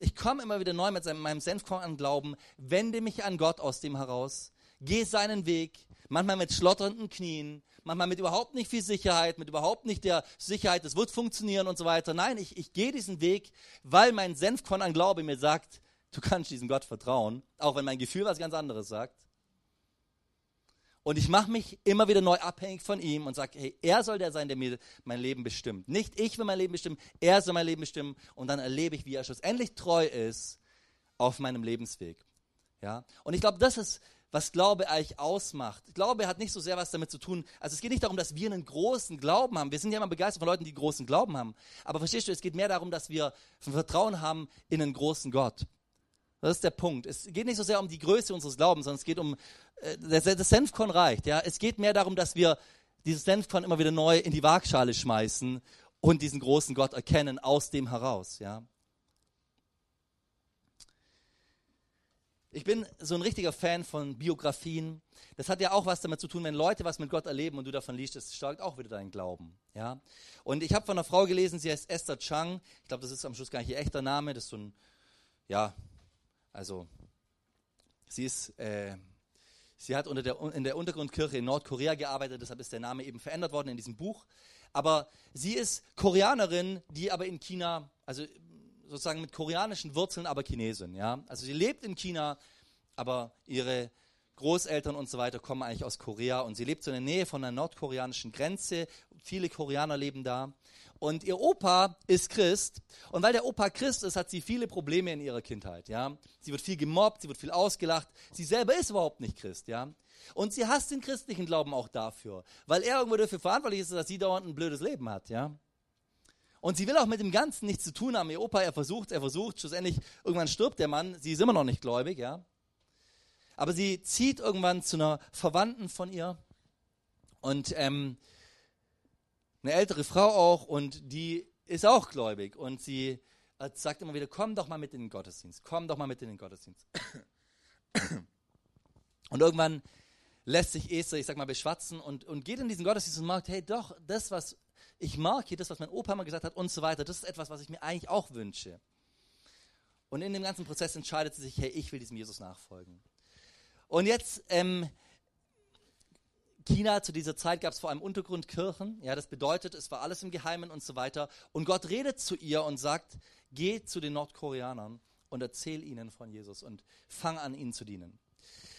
Ich 0.03 0.17
komme 0.17 0.43
immer 0.43 0.59
wieder 0.59 0.73
neu 0.73 0.91
mit 0.91 1.05
meinem 1.15 1.41
Senfkorn 1.41 1.85
an 1.85 1.97
Glauben, 1.97 2.35
wende 2.57 3.01
mich 3.01 3.23
an 3.23 3.39
Gott 3.39 3.61
aus 3.61 3.79
dem 3.79 3.97
heraus, 3.97 4.51
gehe 4.81 5.07
seinen 5.07 5.47
Weg, 5.47 5.79
manchmal 6.09 6.35
mit 6.35 6.53
schlotternden 6.53 7.09
Knien, 7.09 7.63
manchmal 7.85 8.09
mit 8.09 8.19
überhaupt 8.19 8.53
nicht 8.53 8.69
viel 8.69 8.83
Sicherheit, 8.83 9.39
mit 9.39 9.49
überhaupt 9.49 9.87
nicht 9.87 10.03
der 10.03 10.25
Sicherheit, 10.39 10.85
es 10.85 10.97
wird 10.97 11.13
funktionieren 11.13 11.69
und 11.69 11.79
so 11.79 11.85
weiter. 11.85 12.15
Nein, 12.15 12.37
ich, 12.37 12.57
ich 12.57 12.73
gehe 12.73 12.91
diesen 12.91 13.21
Weg, 13.21 13.53
weil 13.85 14.11
mein 14.11 14.35
Senfkorn 14.35 14.83
an 14.83 14.93
Glaube 14.93 15.23
mir 15.23 15.39
sagt, 15.39 15.81
du 16.11 16.21
kannst 16.21 16.51
diesem 16.51 16.67
Gott 16.67 16.85
vertrauen, 16.85 17.45
auch 17.59 17.77
wenn 17.77 17.85
mein 17.85 17.99
Gefühl 17.99 18.25
was 18.25 18.39
ganz 18.39 18.55
anderes 18.55 18.89
sagt. 18.89 19.15
Und 21.05 21.19
ich 21.19 21.29
mache 21.29 21.51
mich 21.51 21.81
immer 21.85 22.07
wieder 22.07 22.21
neu 22.21 22.37
abhängig 22.37 22.83
von 22.83 23.01
ihm 23.01 23.27
und 23.27 23.35
sage, 23.35 23.59
hey, 23.59 23.77
er 23.83 24.05
soll 24.05 24.19
der 24.19 24.31
sein, 24.31 24.47
der 24.47 24.57
mir 24.57 24.79
mein 25.05 25.21
Leben 25.21 25.43
bestimmt. 25.43 25.89
Nicht 25.89 26.19
ich 26.21 26.39
will 26.39 26.45
mein 26.45 26.59
Leben 26.59 26.73
bestimmen, 26.73 26.99
er 27.21 27.43
soll 27.43 27.55
mein 27.55 27.67
Leben 27.67 27.81
bestimmen. 27.81 28.15
Und 28.35 28.49
dann 28.49 28.61
erlebe 28.61 28.95
ich, 28.95 29.05
wie 29.05 29.15
er 29.15 29.25
schlussendlich 29.25 29.75
treu 29.75 30.07
ist 30.07 30.59
auf 31.19 31.41
meinem 31.41 31.65
Lebensweg. 31.65 32.25
Ja? 32.83 33.05
Und 33.25 33.35
ich 33.35 33.41
glaube, 33.41 33.59
das 33.59 33.79
ist 33.79 34.01
was 34.31 34.51
Glaube 34.51 34.89
eigentlich 34.89 35.19
ausmacht. 35.19 35.83
Glaube 35.95 36.27
hat 36.27 36.39
nicht 36.39 36.53
so 36.53 36.61
sehr 36.61 36.77
was 36.77 36.91
damit 36.91 37.11
zu 37.11 37.19
tun. 37.19 37.45
Also 37.61 37.75
es 37.75 37.81
geht 37.81 37.91
nicht 37.91 38.03
darum, 38.03 38.17
dass 38.17 38.35
wir 38.35 38.51
einen 38.51 38.65
großen 38.65 39.19
Glauben 39.19 39.59
haben. 39.59 39.71
Wir 39.71 39.79
sind 39.79 39.93
ja 39.93 39.99
immer 39.99 40.09
begeistert 40.09 40.41
von 40.41 40.49
Leuten, 40.49 40.65
die 40.65 40.73
großen 40.73 41.05
Glauben 41.05 41.37
haben. 41.37 41.55
Aber 41.85 41.99
verstehst 41.99 42.29
du, 42.29 42.33
es 42.33 42.41
geht 42.41 42.55
mehr 42.55 42.69
darum, 42.69 42.91
dass 42.91 43.11
wir 43.11 43.35
Vertrauen 43.59 44.21
haben 44.21 44.49
in 44.69 44.81
einen 44.81 44.95
großen 44.95 45.31
Gott. 45.31 45.67
Das 46.41 46.57
ist 46.57 46.65
der 46.65 46.71
Punkt. 46.71 47.07
Es 47.07 47.29
geht 47.31 47.47
nicht 47.47 47.57
so 47.57 47.63
sehr 47.63 47.79
um 47.79 47.87
die 47.87 48.01
Größe 48.01 48.35
unseres 48.35 48.57
Glaubens, 48.57 48.87
sondern 48.87 48.99
es 48.99 49.05
geht 49.05 49.21
um, 49.21 49.37
das, 50.01 50.25
das 50.25 50.49
Senfkorn 50.49 50.91
reicht. 50.91 51.27
Ja? 51.27 51.41
Es 51.41 51.59
geht 51.59 51.79
mehr 51.79 51.93
darum, 51.93 52.17
dass 52.17 52.35
wir 52.35 52.59
dieses 53.05 53.25
Senfkorn 53.25 53.65
immer 53.65 53.79
wieder 53.79 53.91
neu 53.91 54.19
in 54.19 54.33
die 54.33 54.43
Waagschale 54.43 54.95
schmeißen 54.95 55.61
und 56.01 56.23
diesen 56.23 56.41
großen 56.41 56.75
Gott 56.75 56.95
erkennen 56.95 57.39
aus 57.39 57.71
dem 57.71 57.91
heraus. 57.91 58.39
Ja? 58.39 58.63
Ich 62.55 62.65
bin 62.65 62.87
so 62.99 63.15
ein 63.15 63.23
richtiger 63.23 63.53
Fan 63.53 63.83
von 63.83 64.19
Biografien. 64.19 65.01
Das 65.37 65.49
hat 65.49 65.61
ja 65.61 65.73
auch 65.73 65.87
was 65.87 66.03
damit 66.03 66.21
zu 66.21 66.29
tun, 66.29 66.45
wenn 66.45 66.55
Leute 66.55 66.85
was 66.85 66.99
mit 66.99 67.09
Gott 67.09 67.27
erleben 67.27 67.57
und 67.57 67.65
du 67.65 67.71
davon 67.71 67.97
liest, 67.97 68.15
das 68.15 68.35
stärkt 68.35 68.61
auch 68.61 68.77
wieder 68.77 68.91
deinen 68.91 69.11
Glauben. 69.11 69.59
Ja? 69.75 70.01
Und 70.45 70.63
ich 70.63 70.75
habe 70.75 70.85
von 70.85 70.99
einer 70.99 71.05
Frau 71.05 71.27
gelesen, 71.27 71.59
sie 71.59 71.71
heißt 71.71 71.89
Esther 71.89 72.19
Chang. 72.19 72.61
Ich 72.83 72.89
glaube, 72.89 73.03
das 73.03 73.11
ist 73.11 73.25
am 73.25 73.35
Schluss 73.35 73.51
gar 73.51 73.61
nicht 73.61 73.71
ihr 73.71 73.79
echter 73.79 74.03
Name. 74.03 74.35
Das 74.35 74.45
ist 74.45 74.51
so 74.51 74.59
ein, 74.59 74.75
ja, 75.49 75.75
also, 76.53 76.87
sie 78.07 78.27
ist, 78.27 78.51
äh, 78.59 78.97
sie 79.83 79.97
hat 79.97 80.07
unter 80.07 80.23
der, 80.23 80.41
in 80.55 80.65
der 80.65 80.77
Untergrundkirche 80.77 81.39
in 81.39 81.45
Nordkorea 81.45 81.95
gearbeitet, 81.95 82.41
deshalb 82.41 82.61
ist 82.61 82.73
der 82.73 82.81
Name 82.81 83.05
eben 83.05 83.19
verändert 83.19 83.53
worden 83.53 83.69
in 83.69 83.77
diesem 83.77 83.97
Buch. 83.97 84.25
Aber 84.73 85.09
sie 85.35 85.55
ist 85.55 85.85
Koreanerin, 85.97 86.81
die 86.91 87.11
aber 87.11 87.27
in 87.27 87.41
China, 87.41 87.91
also 88.07 88.25
sozusagen 88.87 89.21
mit 89.21 89.33
koreanischen 89.33 89.95
Wurzeln, 89.95 90.27
aber 90.27 90.43
Chinesin. 90.43 90.95
Ja? 90.95 91.23
Also 91.27 91.45
sie 91.45 91.53
lebt 91.53 91.85
in 91.85 91.97
China, 91.97 92.39
aber 92.95 93.35
ihre 93.47 93.91
Großeltern 94.37 94.95
und 94.95 95.11
so 95.11 95.19
weiter 95.19 95.39
kommen 95.41 95.63
eigentlich 95.63 95.85
aus 95.85 95.99
Korea 95.99 96.41
und 96.41 96.55
sie 96.55 96.65
lebt 96.65 96.85
so 96.85 96.91
in 96.91 96.95
der 96.95 97.01
Nähe 97.01 97.27
von 97.27 97.43
der 97.43 97.53
nordkoreanischen 97.53 98.33
Grenze. 98.33 98.87
Viele 99.23 99.49
Koreaner 99.49 99.97
leben 99.97 100.25
da. 100.25 100.53
Und 101.03 101.25
ihr 101.25 101.41
Opa 101.41 101.97
ist 102.07 102.31
Christ. 102.31 102.81
Und 103.11 103.25
weil 103.25 103.33
der 103.33 103.45
Opa 103.45 103.71
Christ 103.71 104.05
ist, 104.05 104.15
hat 104.15 104.31
sie 104.31 104.41
viele 104.41 104.69
Probleme 104.69 105.13
in 105.13 105.21
ihrer 105.21 105.43
Kindheit. 105.43 105.89
Ja? 105.89 106.17
Sie 106.41 106.53
wird 106.53 106.61
viel 106.61 106.77
gemobbt, 106.77 107.23
sie 107.23 107.27
wird 107.29 107.39
viel 107.39 107.51
ausgelacht. 107.51 108.07
Sie 108.31 108.45
selber 108.45 108.79
ist 108.79 108.91
überhaupt 108.91 109.19
nicht 109.19 109.37
Christ. 109.37 109.67
Ja? 109.67 109.93
Und 110.33 110.55
sie 110.55 110.65
hasst 110.65 110.93
den 110.93 111.01
christlichen 111.01 111.45
Glauben 111.45 111.75
auch 111.75 111.89
dafür, 111.89 112.45
weil 112.67 112.85
er 112.85 112.99
irgendwo 112.99 113.17
dafür 113.17 113.41
verantwortlich 113.41 113.81
ist, 113.81 113.91
dass 113.91 114.07
sie 114.07 114.17
dauernd 114.17 114.47
ein 114.47 114.55
blödes 114.55 114.81
Leben 114.81 115.09
hat. 115.09 115.29
Ja? 115.29 115.51
Und 116.61 116.77
sie 116.77 116.87
will 116.87 116.97
auch 116.97 117.07
mit 117.07 117.19
dem 117.19 117.33
Ganzen 117.33 117.67
nichts 117.67 117.83
zu 117.83 117.93
tun 117.93 118.17
haben. 118.17 118.31
Ihr 118.31 118.41
Opa, 118.41 118.63
er 118.63 118.73
versucht, 118.73 119.11
er 119.11 119.19
versucht, 119.19 119.59
schlussendlich, 119.59 119.99
irgendwann 120.23 120.47
stirbt 120.47 120.79
der 120.79 120.87
Mann, 120.87 121.17
sie 121.19 121.33
ist 121.33 121.41
immer 121.41 121.53
noch 121.53 121.65
nicht 121.65 121.81
gläubig, 121.81 122.17
ja. 122.17 122.45
Aber 123.57 123.73
sie 123.73 124.03
zieht 124.03 124.39
irgendwann 124.39 124.85
zu 124.85 124.99
einer 124.99 125.19
Verwandten 125.33 125.89
von 125.89 126.13
ihr 126.13 126.39
und 127.41 127.75
ähm, 127.77 128.19
eine 129.63 129.73
ältere 129.73 130.05
Frau 130.05 130.29
auch 130.29 130.65
und 130.65 131.13
die 131.13 131.47
ist 131.67 131.87
auch 131.87 132.11
gläubig 132.11 132.57
und 132.57 132.81
sie 132.81 133.21
sagt 133.75 134.03
immer 134.03 134.15
wieder, 134.15 134.27
komm 134.27 134.55
doch 134.55 134.67
mal 134.67 134.79
mit 134.79 134.93
in 134.93 135.01
den 135.01 135.11
Gottesdienst, 135.11 135.63
komm 135.65 135.87
doch 135.87 135.97
mal 135.97 136.07
mit 136.07 136.21
in 136.23 136.29
den 136.29 136.39
Gottesdienst. 136.39 136.87
Und 139.31 139.41
irgendwann 139.41 139.81
lässt 140.45 140.73
sich 140.73 140.91
Esther, 140.91 141.19
ich 141.19 141.25
sag 141.25 141.39
mal, 141.39 141.47
beschwatzen 141.47 142.01
und, 142.01 142.25
und 142.25 142.45
geht 142.45 142.59
in 142.59 142.69
diesen 142.69 142.85
Gottesdienst 142.85 143.19
und 143.19 143.27
merkt, 143.27 143.49
hey, 143.49 143.65
doch, 143.65 143.97
das, 144.07 144.31
was 144.31 144.59
ich 144.99 145.17
mag, 145.17 145.49
hier, 145.49 145.57
das, 145.57 145.71
was 145.71 145.79
mein 145.79 145.89
Opa 145.89 146.15
mal 146.15 146.25
gesagt 146.25 146.45
hat 146.45 146.55
und 146.55 146.71
so 146.71 146.83
weiter, 146.83 147.03
das 147.03 147.17
ist 147.17 147.25
etwas, 147.25 147.49
was 147.49 147.63
ich 147.63 147.71
mir 147.71 147.83
eigentlich 147.83 148.11
auch 148.11 148.33
wünsche. 148.33 148.79
Und 150.11 150.21
in 150.21 150.35
dem 150.35 150.43
ganzen 150.43 150.67
Prozess 150.67 150.95
entscheidet 150.97 151.35
sie 151.35 151.41
sich, 151.41 151.57
hey, 151.57 151.71
ich 151.71 151.91
will 151.93 151.99
diesem 151.99 152.19
Jesus 152.19 152.41
nachfolgen. 152.41 153.03
Und 153.89 154.05
jetzt, 154.05 154.43
ähm, 154.49 154.87
China, 156.65 157.03
zu 157.03 157.13
dieser 157.13 157.37
Zeit 157.37 157.61
gab 157.61 157.73
es 157.73 157.79
vor 157.81 157.91
allem 157.91 158.03
Untergrundkirchen. 158.03 159.01
Ja, 159.03 159.15
das 159.15 159.27
bedeutet, 159.27 159.75
es 159.75 159.91
war 159.91 160.01
alles 160.01 160.23
im 160.23 160.31
Geheimen 160.31 160.71
und 160.71 160.83
so 160.83 160.95
weiter. 160.95 161.29
Und 161.53 161.65
Gott 161.65 161.89
redet 161.89 162.21
zu 162.21 162.37
ihr 162.37 162.65
und 162.65 162.79
sagt, 162.79 163.19
geh 163.53 163.83
zu 163.83 164.01
den 164.01 164.13
Nordkoreanern 164.13 165.01
und 165.29 165.43
erzähl 165.43 165.83
ihnen 165.83 166.11
von 166.11 166.31
Jesus 166.31 166.63
und 166.63 166.85
fang 167.09 167.39
an, 167.39 167.55
ihnen 167.55 167.73
zu 167.73 167.85
dienen. 167.85 168.19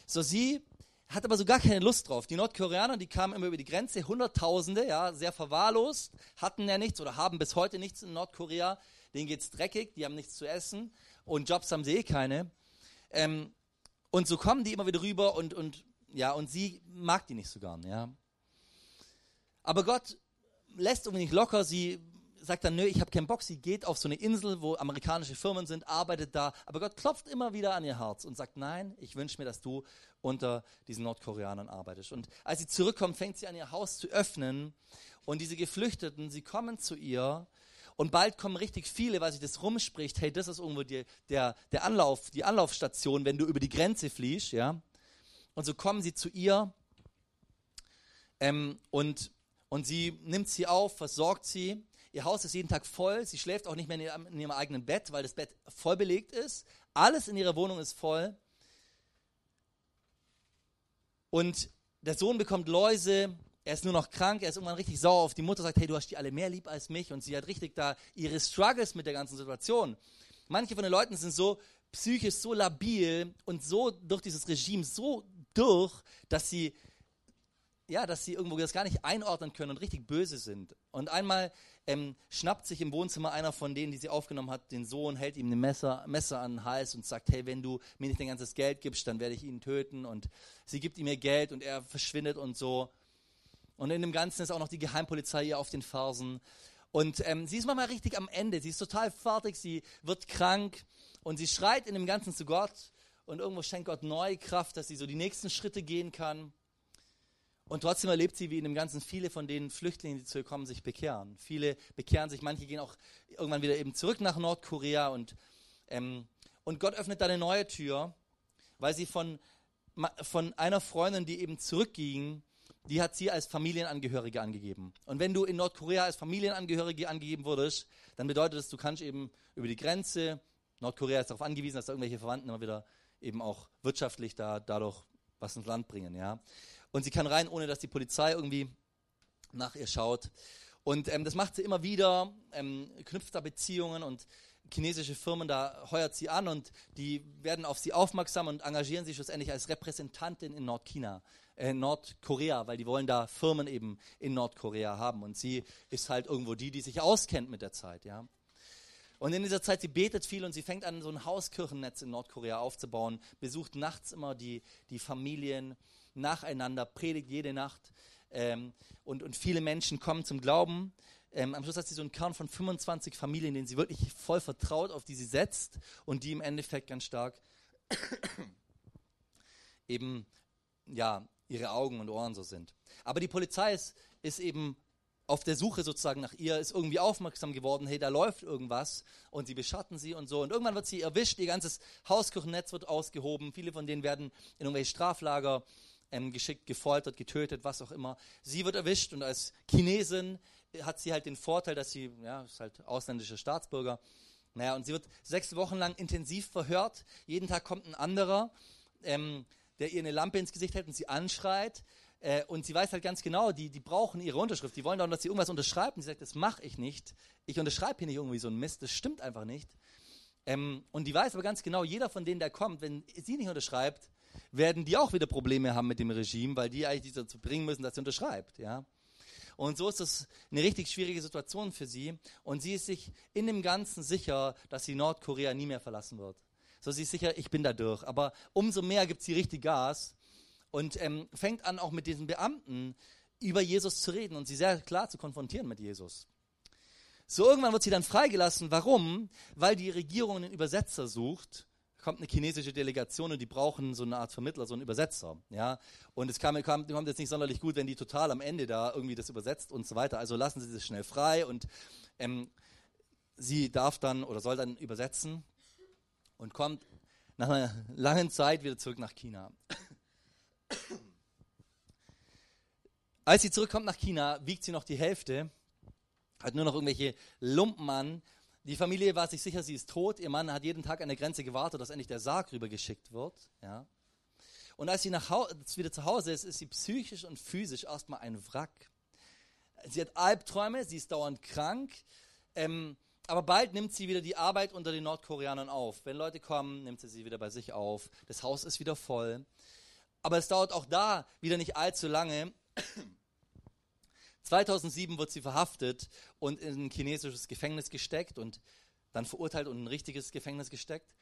So, 0.05 0.21
sie 0.21 0.61
hat 1.09 1.25
aber 1.25 1.37
so 1.37 1.45
gar 1.45 1.59
keine 1.59 1.79
Lust 1.79 2.09
drauf. 2.09 2.27
Die 2.27 2.35
Nordkoreaner, 2.35 2.97
die 2.97 3.07
kamen 3.07 3.33
immer 3.33 3.47
über 3.47 3.57
die 3.57 3.65
Grenze, 3.65 4.07
Hunderttausende, 4.07 4.87
ja, 4.87 5.13
sehr 5.13 5.31
verwahrlost, 5.31 6.11
hatten 6.37 6.67
ja 6.67 6.77
nichts 6.77 7.01
oder 7.01 7.15
haben 7.15 7.39
bis 7.39 7.55
heute 7.55 7.79
nichts 7.79 8.03
in 8.03 8.13
Nordkorea. 8.13 8.79
Denen 9.13 9.27
geht's 9.27 9.51
dreckig, 9.51 9.93
die 9.93 10.05
haben 10.05 10.15
nichts 10.15 10.35
zu 10.35 10.47
essen 10.47 10.91
und 11.25 11.49
Jobs 11.49 11.71
haben 11.71 11.83
sie 11.83 11.97
eh 11.97 12.03
keine. 12.03 12.49
Ähm, 13.11 13.53
und 14.09 14.27
so 14.27 14.37
kommen 14.37 14.63
die 14.63 14.73
immer 14.73 14.87
wieder 14.87 15.01
rüber 15.01 15.35
und, 15.35 15.53
und 15.53 15.83
ja, 16.13 16.31
und 16.31 16.49
sie 16.49 16.81
mag 16.85 17.27
die 17.27 17.33
nicht 17.33 17.49
so 17.49 17.59
gern, 17.59 17.83
ja. 17.83 18.09
Aber 19.63 19.83
Gott 19.83 20.17
lässt 20.75 21.05
irgendwie 21.05 21.23
nicht 21.23 21.33
locker, 21.33 21.63
sie 21.63 21.99
sagt 22.39 22.65
dann, 22.65 22.75
nö, 22.75 22.83
ich 22.83 22.99
habe 22.99 23.09
keinen 23.09 23.27
Bock, 23.27 23.41
sie 23.41 23.57
geht 23.57 23.85
auf 23.85 23.97
so 23.97 24.07
eine 24.07 24.15
Insel, 24.15 24.61
wo 24.61 24.75
amerikanische 24.75 25.33
Firmen 25.33 25.65
sind, 25.65 25.87
arbeitet 25.87 26.35
da, 26.35 26.53
aber 26.65 26.81
Gott 26.81 26.97
klopft 26.97 27.27
immer 27.29 27.53
wieder 27.53 27.73
an 27.73 27.85
ihr 27.85 27.99
Herz 27.99 28.25
und 28.25 28.35
sagt, 28.35 28.57
nein, 28.57 28.95
ich 28.99 29.15
wünsche 29.15 29.39
mir, 29.39 29.45
dass 29.45 29.61
du 29.61 29.83
unter 30.21 30.63
diesen 30.87 31.03
Nordkoreanern 31.03 31.69
arbeitest. 31.69 32.11
Und 32.11 32.27
als 32.43 32.59
sie 32.59 32.67
zurückkommt, 32.67 33.17
fängt 33.17 33.37
sie 33.37 33.47
an, 33.47 33.55
ihr 33.55 33.71
Haus 33.71 33.97
zu 33.97 34.07
öffnen 34.07 34.73
und 35.25 35.39
diese 35.41 35.55
Geflüchteten, 35.55 36.29
sie 36.29 36.41
kommen 36.41 36.77
zu 36.77 36.95
ihr 36.95 37.47
und 37.95 38.11
bald 38.11 38.37
kommen 38.37 38.57
richtig 38.57 38.87
viele, 38.87 39.21
weil 39.21 39.31
sich 39.31 39.41
das 39.41 39.63
rumspricht, 39.63 40.19
hey, 40.19 40.31
das 40.31 40.47
ist 40.47 40.59
irgendwo 40.59 40.83
die, 40.83 41.05
der, 41.29 41.55
der 41.71 41.85
Anlauf, 41.85 42.29
die 42.29 42.43
Anlaufstation, 42.43 43.23
wenn 43.23 43.37
du 43.37 43.45
über 43.45 43.59
die 43.59 43.69
Grenze 43.69 44.09
fliehst, 44.09 44.51
ja. 44.51 44.81
Und 45.55 45.65
so 45.65 45.73
kommen 45.73 46.01
sie 46.01 46.13
zu 46.13 46.29
ihr 46.29 46.73
ähm, 48.39 48.79
und, 48.89 49.31
und 49.69 49.85
sie 49.85 50.19
nimmt 50.23 50.49
sie 50.49 50.67
auf, 50.67 50.97
versorgt 50.97 51.45
sie. 51.45 51.85
Ihr 52.11 52.25
Haus 52.25 52.45
ist 52.45 52.53
jeden 52.53 52.69
Tag 52.69 52.85
voll. 52.85 53.25
Sie 53.25 53.37
schläft 53.37 53.67
auch 53.67 53.75
nicht 53.75 53.87
mehr 53.87 53.95
in 53.95 54.01
ihrem, 54.01 54.27
in 54.27 54.39
ihrem 54.39 54.51
eigenen 54.51 54.85
Bett, 54.85 55.11
weil 55.11 55.23
das 55.23 55.33
Bett 55.33 55.55
voll 55.67 55.97
belegt 55.97 56.31
ist. 56.31 56.65
Alles 56.93 57.27
in 57.27 57.37
ihrer 57.37 57.55
Wohnung 57.55 57.79
ist 57.79 57.93
voll. 57.93 58.35
Und 61.29 61.69
der 62.01 62.15
Sohn 62.15 62.37
bekommt 62.37 62.67
Läuse, 62.67 63.35
er 63.65 63.73
ist 63.73 63.85
nur 63.85 63.93
noch 63.93 64.11
krank, 64.11 64.43
er 64.43 64.49
ist 64.49 64.57
irgendwann 64.57 64.75
richtig 64.75 64.99
sauer 64.99 65.23
auf 65.23 65.33
die 65.33 65.41
Mutter, 65.41 65.63
sagt, 65.63 65.77
hey, 65.77 65.87
du 65.87 65.95
hast 65.95 66.11
die 66.11 66.17
alle 66.17 66.31
mehr 66.31 66.49
lieb 66.49 66.67
als 66.67 66.89
mich. 66.89 67.11
Und 67.11 67.23
sie 67.23 67.35
hat 67.35 67.47
richtig 67.47 67.75
da 67.75 67.95
ihre 68.13 68.39
Struggles 68.39 68.93
mit 68.93 69.05
der 69.05 69.13
ganzen 69.13 69.37
Situation. 69.37 69.95
Manche 70.49 70.75
von 70.75 70.83
den 70.83 70.91
Leuten 70.91 71.15
sind 71.15 71.31
so 71.31 71.59
psychisch 71.93 72.35
so 72.35 72.53
labil 72.53 73.33
und 73.45 73.63
so 73.63 73.91
durch 73.91 74.21
dieses 74.21 74.47
Regime 74.47 74.83
so 74.83 75.23
durch, 75.53 75.93
dass 76.29 76.49
sie, 76.49 76.73
ja, 77.87 78.05
dass 78.05 78.25
sie 78.25 78.33
irgendwo 78.33 78.57
das 78.57 78.73
gar 78.73 78.83
nicht 78.83 79.03
einordnen 79.03 79.53
können 79.53 79.71
und 79.71 79.81
richtig 79.81 80.07
böse 80.07 80.37
sind. 80.37 80.75
Und 80.91 81.09
einmal 81.09 81.51
ähm, 81.85 82.15
schnappt 82.29 82.65
sich 82.65 82.81
im 82.81 82.91
Wohnzimmer 82.91 83.31
einer 83.31 83.51
von 83.51 83.75
denen, 83.75 83.91
die 83.91 83.97
sie 83.97 84.09
aufgenommen 84.09 84.49
hat, 84.49 84.71
den 84.71 84.85
Sohn, 84.85 85.15
hält 85.15 85.37
ihm 85.37 85.51
ein 85.51 85.59
Messer, 85.59 86.03
Messer 86.07 86.39
an 86.39 86.53
den 86.53 86.63
Hals 86.63 86.95
und 86.95 87.05
sagt, 87.05 87.29
hey, 87.29 87.45
wenn 87.45 87.61
du 87.61 87.79
mir 87.97 88.07
nicht 88.07 88.19
dein 88.19 88.27
ganzes 88.27 88.53
Geld 88.53 88.81
gibst, 88.81 89.05
dann 89.07 89.19
werde 89.19 89.35
ich 89.35 89.43
ihn 89.43 89.59
töten. 89.59 90.05
Und 90.05 90.29
sie 90.65 90.79
gibt 90.79 90.97
ihm 90.97 91.07
ihr 91.07 91.17
Geld 91.17 91.51
und 91.51 91.61
er 91.61 91.81
verschwindet 91.81 92.37
und 92.37 92.57
so. 92.57 92.89
Und 93.75 93.91
in 93.91 94.01
dem 94.01 94.11
Ganzen 94.11 94.43
ist 94.43 94.51
auch 94.51 94.59
noch 94.59 94.67
die 94.69 94.79
Geheimpolizei 94.79 95.43
ihr 95.43 95.59
auf 95.59 95.69
den 95.69 95.81
Fersen. 95.81 96.39
Und 96.91 97.21
ähm, 97.25 97.47
sie 97.47 97.57
ist 97.57 97.65
manchmal 97.65 97.87
richtig 97.87 98.17
am 98.17 98.29
Ende. 98.29 98.61
Sie 98.61 98.69
ist 98.69 98.77
total 98.77 99.11
fertig, 99.11 99.57
sie 99.57 99.81
wird 100.03 100.27
krank 100.27 100.85
und 101.23 101.37
sie 101.37 101.47
schreit 101.47 101.87
in 101.87 101.95
dem 101.95 102.05
Ganzen 102.05 102.33
zu 102.33 102.45
Gott 102.45 102.92
und 103.25 103.39
irgendwo 103.39 103.61
schenkt 103.61 103.85
Gott 103.85 104.03
neue 104.03 104.37
Kraft, 104.37 104.77
dass 104.77 104.87
sie 104.87 104.95
so 104.95 105.05
die 105.05 105.15
nächsten 105.15 105.49
Schritte 105.49 105.81
gehen 105.81 106.11
kann. 106.11 106.53
Und 107.69 107.81
trotzdem 107.81 108.09
erlebt 108.09 108.35
sie, 108.35 108.49
wie 108.49 108.57
in 108.57 108.65
dem 108.65 108.75
Ganzen 108.75 108.99
viele 108.99 109.29
von 109.29 109.47
den 109.47 109.69
Flüchtlingen, 109.69 110.19
die 110.19 110.25
zu 110.25 110.39
ihr 110.39 110.43
kommen, 110.43 110.65
sich 110.65 110.83
bekehren. 110.83 111.37
Viele 111.37 111.77
bekehren 111.95 112.29
sich, 112.29 112.41
manche 112.41 112.65
gehen 112.65 112.79
auch 112.79 112.95
irgendwann 113.29 113.61
wieder 113.61 113.77
eben 113.77 113.93
zurück 113.93 114.19
nach 114.19 114.37
Nordkorea 114.37 115.07
und, 115.07 115.35
ähm, 115.87 116.27
und 116.65 116.79
Gott 116.79 116.93
öffnet 116.95 117.21
da 117.21 117.25
eine 117.25 117.37
neue 117.37 117.65
Tür, 117.65 118.13
weil 118.79 118.93
sie 118.93 119.05
von, 119.05 119.39
von 120.21 120.53
einer 120.53 120.81
Freundin, 120.81 121.25
die 121.25 121.39
eben 121.39 121.57
zurückging, 121.57 122.43
die 122.89 123.01
hat 123.01 123.15
sie 123.15 123.31
als 123.31 123.45
Familienangehörige 123.45 124.41
angegeben. 124.41 124.93
Und 125.05 125.19
wenn 125.19 125.33
du 125.33 125.45
in 125.45 125.55
Nordkorea 125.55 126.03
als 126.03 126.17
Familienangehörige 126.17 127.07
angegeben 127.07 127.45
wurdest, 127.45 127.87
dann 128.17 128.27
bedeutet 128.27 128.59
das, 128.59 128.67
du 128.67 128.75
kannst 128.75 129.01
eben 129.01 129.31
über 129.55 129.67
die 129.67 129.77
Grenze, 129.77 130.41
Nordkorea 130.81 131.21
ist 131.21 131.29
darauf 131.29 131.41
angewiesen, 131.41 131.77
dass 131.77 131.85
da 131.85 131.93
irgendwelche 131.93 132.19
Verwandten 132.19 132.49
immer 132.49 132.59
wieder 132.59 132.85
eben 133.23 133.41
auch 133.41 133.69
wirtschaftlich 133.81 134.35
da 134.35 134.59
dadurch 134.59 135.03
was 135.39 135.55
ins 135.55 135.65
Land 135.65 135.87
bringen, 135.87 136.15
ja. 136.15 136.39
Und 136.91 137.03
sie 137.03 137.09
kann 137.09 137.27
rein, 137.27 137.47
ohne 137.47 137.67
dass 137.67 137.79
die 137.79 137.87
Polizei 137.87 138.31
irgendwie 138.31 138.69
nach 139.51 139.75
ihr 139.75 139.87
schaut. 139.87 140.29
Und 140.83 141.07
ähm, 141.07 141.23
das 141.23 141.35
macht 141.35 141.55
sie 141.55 141.61
immer 141.63 141.81
wieder, 141.81 142.33
ähm, 142.51 142.89
knüpft 143.05 143.35
da 143.35 143.41
Beziehungen 143.41 144.03
und 144.03 144.27
chinesische 144.71 145.15
Firmen, 145.15 145.47
da 145.47 145.87
heuert 145.91 146.15
sie 146.15 146.29
an 146.29 146.47
und 146.47 146.71
die 146.97 147.23
werden 147.41 147.65
auf 147.65 147.77
sie 147.77 147.93
aufmerksam 147.93 148.47
und 148.47 148.61
engagieren 148.61 149.05
sie 149.05 149.13
schlussendlich 149.13 149.51
als 149.51 149.69
Repräsentantin 149.69 150.53
in 150.53 150.65
Nordchina, 150.65 151.21
äh, 151.55 151.73
Nordkorea, 151.73 152.67
weil 152.67 152.77
die 152.77 152.85
wollen 152.85 153.07
da 153.07 153.27
Firmen 153.27 153.67
eben 153.67 153.97
in 154.19 154.33
Nordkorea 154.33 154.97
haben. 154.97 155.23
Und 155.23 155.37
sie 155.37 155.63
ist 155.89 156.09
halt 156.09 156.27
irgendwo 156.27 156.55
die, 156.55 156.71
die 156.71 156.81
sich 156.81 157.01
auskennt 157.01 157.49
mit 157.49 157.61
der 157.61 157.71
Zeit, 157.71 158.05
ja. 158.05 158.27
Und 159.23 159.31
in 159.31 159.41
dieser 159.41 159.61
Zeit, 159.61 159.79
sie 159.79 159.87
betet 159.87 160.25
viel 160.25 160.43
und 160.43 160.51
sie 160.51 160.61
fängt 160.61 160.83
an, 160.83 161.01
so 161.01 161.07
ein 161.07 161.23
Hauskirchennetz 161.23 162.01
in 162.01 162.09
Nordkorea 162.09 162.57
aufzubauen, 162.57 163.21
besucht 163.39 163.73
nachts 163.73 164.11
immer 164.11 164.35
die, 164.35 164.61
die 164.89 164.99
Familien 164.99 165.77
nacheinander, 166.13 166.83
predigt 166.83 167.29
jede 167.29 167.53
Nacht. 167.53 167.93
Ähm, 168.31 168.73
und, 169.05 169.23
und 169.23 169.37
viele 169.37 169.61
Menschen 169.61 170.01
kommen 170.01 170.25
zum 170.25 170.41
Glauben. 170.41 170.91
Ähm, 171.31 171.55
am 171.55 171.63
Schluss 171.63 171.77
hat 171.77 171.87
sie 171.87 171.93
so 171.93 172.01
einen 172.01 172.11
Kern 172.11 172.33
von 172.33 172.49
25 172.49 173.15
Familien, 173.15 173.53
denen 173.53 173.65
sie 173.65 173.77
wirklich 173.77 174.11
voll 174.11 174.41
vertraut, 174.41 174.91
auf 174.91 175.05
die 175.05 175.15
sie 175.15 175.23
setzt 175.23 175.79
und 176.03 176.25
die 176.25 176.33
im 176.33 176.41
Endeffekt 176.41 176.87
ganz 176.87 177.05
stark 177.05 177.39
eben 179.87 180.25
ja 180.85 181.25
ihre 181.47 181.71
Augen 181.71 182.01
und 182.01 182.09
Ohren 182.09 182.35
so 182.35 182.43
sind. 182.43 182.73
Aber 183.05 183.21
die 183.21 183.29
Polizei 183.29 183.71
ist, 183.73 183.95
ist 184.21 184.39
eben 184.39 184.75
auf 185.25 185.43
der 185.43 185.55
Suche 185.55 185.83
sozusagen 185.83 186.21
nach 186.21 186.33
ihr, 186.33 186.59
ist 186.59 186.71
irgendwie 186.71 186.99
aufmerksam 186.99 187.53
geworden, 187.53 187.87
hey, 187.87 187.97
da 187.97 188.09
läuft 188.09 188.43
irgendwas 188.43 189.03
und 189.31 189.47
sie 189.47 189.53
beschatten 189.53 189.97
sie 189.97 190.13
und 190.13 190.27
so. 190.27 190.41
Und 190.41 190.51
irgendwann 190.51 190.75
wird 190.75 190.85
sie 190.85 191.01
erwischt, 191.01 191.39
ihr 191.39 191.45
ganzes 191.45 191.79
Hauskirchennetz 192.09 192.73
wird 192.73 192.87
ausgehoben, 192.87 193.53
viele 193.53 193.71
von 193.71 193.87
denen 193.87 194.03
werden 194.03 194.31
in 194.59 194.65
irgendwelche 194.65 194.91
Straflager 194.91 195.63
ähm, 196.11 196.31
geschickt, 196.31 196.65
gefoltert, 196.65 197.15
getötet, 197.15 197.63
was 197.63 197.81
auch 197.81 197.91
immer. 197.91 198.17
Sie 198.41 198.65
wird 198.65 198.75
erwischt 198.75 199.13
und 199.13 199.23
als 199.23 199.53
Chinesin 199.69 200.39
hat 200.81 200.99
sie 200.99 201.13
halt 201.13 201.25
den 201.25 201.35
Vorteil, 201.35 201.75
dass 201.75 201.91
sie, 201.91 202.11
ja, 202.21 202.43
ist 202.43 202.59
halt 202.59 202.85
ausländischer 202.85 203.37
Staatsbürger. 203.37 203.99
Naja, 204.55 204.75
und 204.75 204.85
sie 204.85 204.91
wird 204.91 205.07
sechs 205.23 205.55
Wochen 205.55 205.77
lang 205.77 205.95
intensiv 205.95 206.47
verhört. 206.47 207.05
Jeden 207.25 207.47
Tag 207.47 207.63
kommt 207.63 207.87
ein 207.87 207.95
anderer, 207.95 208.51
ähm, 209.03 209.45
der 209.79 209.91
ihr 209.91 209.99
eine 209.99 210.11
Lampe 210.11 210.37
ins 210.37 210.51
Gesicht 210.51 210.75
hält 210.75 210.87
und 210.87 210.93
sie 210.93 211.07
anschreit. 211.07 211.83
Äh, 212.23 212.45
und 212.45 212.65
sie 212.65 212.73
weiß 212.73 212.93
halt 212.93 213.03
ganz 213.03 213.21
genau, 213.21 213.51
die, 213.51 213.69
die 213.69 213.81
brauchen 213.81 214.21
ihre 214.21 214.37
Unterschrift. 214.37 214.75
Die 214.77 214.85
wollen 214.85 214.97
doch, 214.97 215.09
dass 215.09 215.21
sie 215.21 215.27
irgendwas 215.27 215.49
unterschreibt. 215.49 215.97
Und 215.97 216.03
sie 216.03 216.07
sagt, 216.07 216.21
das 216.21 216.35
mache 216.35 216.63
ich 216.63 216.77
nicht. 216.77 217.13
Ich 217.45 217.59
unterschreibe 217.59 217.97
hier 217.99 218.07
nicht 218.07 218.15
irgendwie 218.15 218.39
so 218.39 218.47
ein 218.47 218.55
Mist. 218.55 218.81
Das 218.81 218.91
stimmt 218.91 219.19
einfach 219.19 219.43
nicht. 219.43 219.69
Ähm, 220.45 220.85
und 220.91 221.05
die 221.05 221.13
weiß 221.13 221.35
aber 221.35 221.43
ganz 221.43 221.63
genau, 221.63 221.83
jeder 221.83 222.09
von 222.09 222.23
denen, 222.23 222.39
der 222.39 222.49
kommt, 222.49 222.79
wenn 222.79 223.03
sie 223.21 223.35
nicht 223.35 223.49
unterschreibt, 223.49 224.09
werden 224.53 224.85
die 224.85 224.95
auch 224.95 225.11
wieder 225.11 225.27
Probleme 225.27 225.75
haben 225.75 225.87
mit 225.87 225.99
dem 225.99 226.11
Regime, 226.11 226.55
weil 226.55 226.69
die 226.69 226.87
eigentlich 226.87 227.11
dazu 227.11 227.39
bringen 227.39 227.65
müssen, 227.65 227.83
dass 227.83 227.95
sie 227.95 228.01
unterschreibt. 228.01 228.57
Ja? 228.57 228.85
Und 229.57 229.77
so 229.77 229.89
ist 229.89 229.99
das 229.99 230.27
eine 230.49 230.63
richtig 230.63 230.89
schwierige 230.89 231.21
Situation 231.21 231.73
für 231.73 231.85
sie. 231.85 232.17
Und 232.43 232.61
sie 232.61 232.75
ist 232.75 232.85
sich 232.85 233.11
in 233.33 233.47
dem 233.47 233.61
Ganzen 233.61 234.01
sicher, 234.01 234.55
dass 234.69 234.85
sie 234.85 234.95
Nordkorea 234.95 235.53
nie 235.53 235.65
mehr 235.65 235.81
verlassen 235.81 236.17
wird. 236.19 236.37
So 236.79 236.91
sie 236.91 237.03
ist 237.03 237.11
sicher, 237.11 237.37
ich 237.37 237.51
bin 237.51 237.63
da 237.63 237.73
durch. 237.73 238.01
Aber 238.07 238.31
umso 238.53 238.81
mehr 238.81 239.05
gibt 239.07 239.21
sie 239.21 239.33
richtig 239.33 239.61
Gas 239.61 240.15
und 240.73 240.99
ähm, 240.99 241.29
fängt 241.35 241.65
an, 241.65 241.77
auch 241.77 241.91
mit 241.91 242.07
diesen 242.07 242.25
Beamten 242.25 242.95
über 243.39 243.61
Jesus 243.61 244.01
zu 244.01 244.09
reden 244.09 244.35
und 244.35 244.47
sie 244.47 244.55
sehr 244.55 244.81
klar 244.81 245.07
zu 245.07 245.19
konfrontieren 245.19 245.67
mit 245.67 245.79
Jesus. 245.79 246.27
So 247.27 247.47
irgendwann 247.47 247.73
wird 247.73 247.83
sie 247.83 247.91
dann 247.91 248.01
freigelassen. 248.01 248.71
Warum? 248.71 249.29
Weil 249.55 249.75
die 249.75 249.91
Regierung 249.91 250.37
einen 250.37 250.51
Übersetzer 250.51 251.07
sucht. 251.07 251.67
Kommt 252.01 252.17
eine 252.17 252.27
chinesische 252.27 252.73
Delegation 252.73 253.31
und 253.31 253.39
die 253.39 253.45
brauchen 253.45 253.93
so 253.93 254.01
eine 254.01 254.17
Art 254.17 254.31
Vermittler, 254.31 254.65
so 254.65 254.73
einen 254.73 254.81
Übersetzer. 254.81 255.37
Ja? 255.51 255.77
Und 256.15 256.31
es 256.31 256.39
kam, 256.39 256.61
kam, 256.63 256.87
kommt 256.87 257.07
jetzt 257.07 257.19
nicht 257.19 257.29
sonderlich 257.29 257.59
gut, 257.59 257.75
wenn 257.75 257.85
die 257.85 257.95
total 257.95 258.31
am 258.31 258.41
Ende 258.41 258.65
da 258.65 258.91
irgendwie 258.95 259.15
das 259.15 259.29
übersetzt 259.29 259.71
und 259.71 259.85
so 259.85 259.93
weiter. 259.93 260.17
Also 260.17 260.35
lassen 260.35 260.59
sie 260.59 260.73
das 260.73 260.83
schnell 260.83 261.03
frei 261.03 261.45
und 261.45 261.67
ähm, 262.17 262.49
sie 263.37 263.71
darf 263.71 263.99
dann 263.99 264.23
oder 264.23 264.39
soll 264.39 264.55
dann 264.55 264.75
übersetzen 264.77 265.43
und 266.37 266.51
kommt 266.51 266.83
nach 267.37 267.49
einer 267.49 267.85
langen 267.95 268.31
Zeit 268.31 268.63
wieder 268.63 268.77
zurück 268.77 268.97
nach 268.97 269.13
China. 269.13 269.51
Als 273.25 273.41
sie 273.41 273.51
zurückkommt 273.51 273.85
nach 273.85 273.97
China, 273.97 274.39
wiegt 274.43 274.65
sie 274.65 274.73
noch 274.73 274.83
die 274.83 274.97
Hälfte, 274.97 275.49
hat 276.41 276.55
nur 276.55 276.65
noch 276.65 276.73
irgendwelche 276.73 277.15
Lumpen 277.39 277.89
an. 277.89 278.21
Die 278.63 278.75
Familie 278.75 279.15
war 279.15 279.27
sich 279.27 279.41
sicher, 279.41 279.63
sie 279.63 279.75
ist 279.75 279.89
tot. 279.89 280.19
Ihr 280.19 280.29
Mann 280.29 280.51
hat 280.51 280.65
jeden 280.65 280.83
Tag 280.83 281.01
an 281.01 281.07
der 281.07 281.15
Grenze 281.15 281.45
gewartet, 281.45 281.79
dass 281.79 281.89
endlich 281.89 282.07
der 282.07 282.19
Sarg 282.19 282.51
rübergeschickt 282.51 283.13
wird. 283.13 283.49
Ja. 283.61 283.85
Und 284.75 284.89
als 284.89 285.03
sie 285.03 285.09
nach 285.09 285.29
wieder 285.29 285.91
zu 285.91 286.03
Hause 286.03 286.33
ist, 286.33 286.43
ist 286.43 286.59
sie 286.59 286.65
psychisch 286.65 287.23
und 287.23 287.39
physisch 287.39 287.85
erstmal 287.85 288.19
ein 288.19 288.41
Wrack. 288.51 288.91
Sie 289.87 290.01
hat 290.01 290.15
Albträume, 290.15 290.83
sie 290.83 290.97
ist 290.97 291.11
dauernd 291.11 291.41
krank. 291.41 291.93
Ähm, 292.55 292.97
aber 293.27 293.41
bald 293.41 293.73
nimmt 293.73 293.93
sie 293.93 294.09
wieder 294.09 294.19
die 294.19 294.35
Arbeit 294.35 294.73
unter 294.73 294.91
den 294.91 295.05
Nordkoreanern 295.05 295.69
auf. 295.69 296.05
Wenn 296.05 296.17
Leute 296.17 296.41
kommen, 296.41 296.83
nimmt 296.83 296.99
sie 296.99 297.07
sie 297.07 297.23
wieder 297.23 297.37
bei 297.37 297.49
sich 297.49 297.71
auf. 297.71 298.09
Das 298.25 298.43
Haus 298.43 298.65
ist 298.65 298.81
wieder 298.81 298.97
voll. 298.97 299.45
Aber 300.21 300.37
es 300.37 300.49
dauert 300.49 300.73
auch 300.73 300.85
da 300.85 301.25
wieder 301.39 301.55
nicht 301.55 301.77
allzu 301.77 302.09
lange. 302.09 302.53
2007 304.43 305.17
wird 305.17 305.31
sie 305.31 305.41
verhaftet 305.41 306.09
und 306.39 306.59
in 306.61 306.85
ein 306.85 306.89
chinesisches 306.91 307.47
Gefängnis 307.47 307.89
gesteckt 307.89 308.37
und 308.37 308.61
dann 309.11 309.25
verurteilt 309.25 309.67
und 309.67 309.77
in 309.77 309.83
ein 309.83 309.87
richtiges 309.87 310.31
Gefängnis 310.31 310.69
gesteckt. 310.69 311.15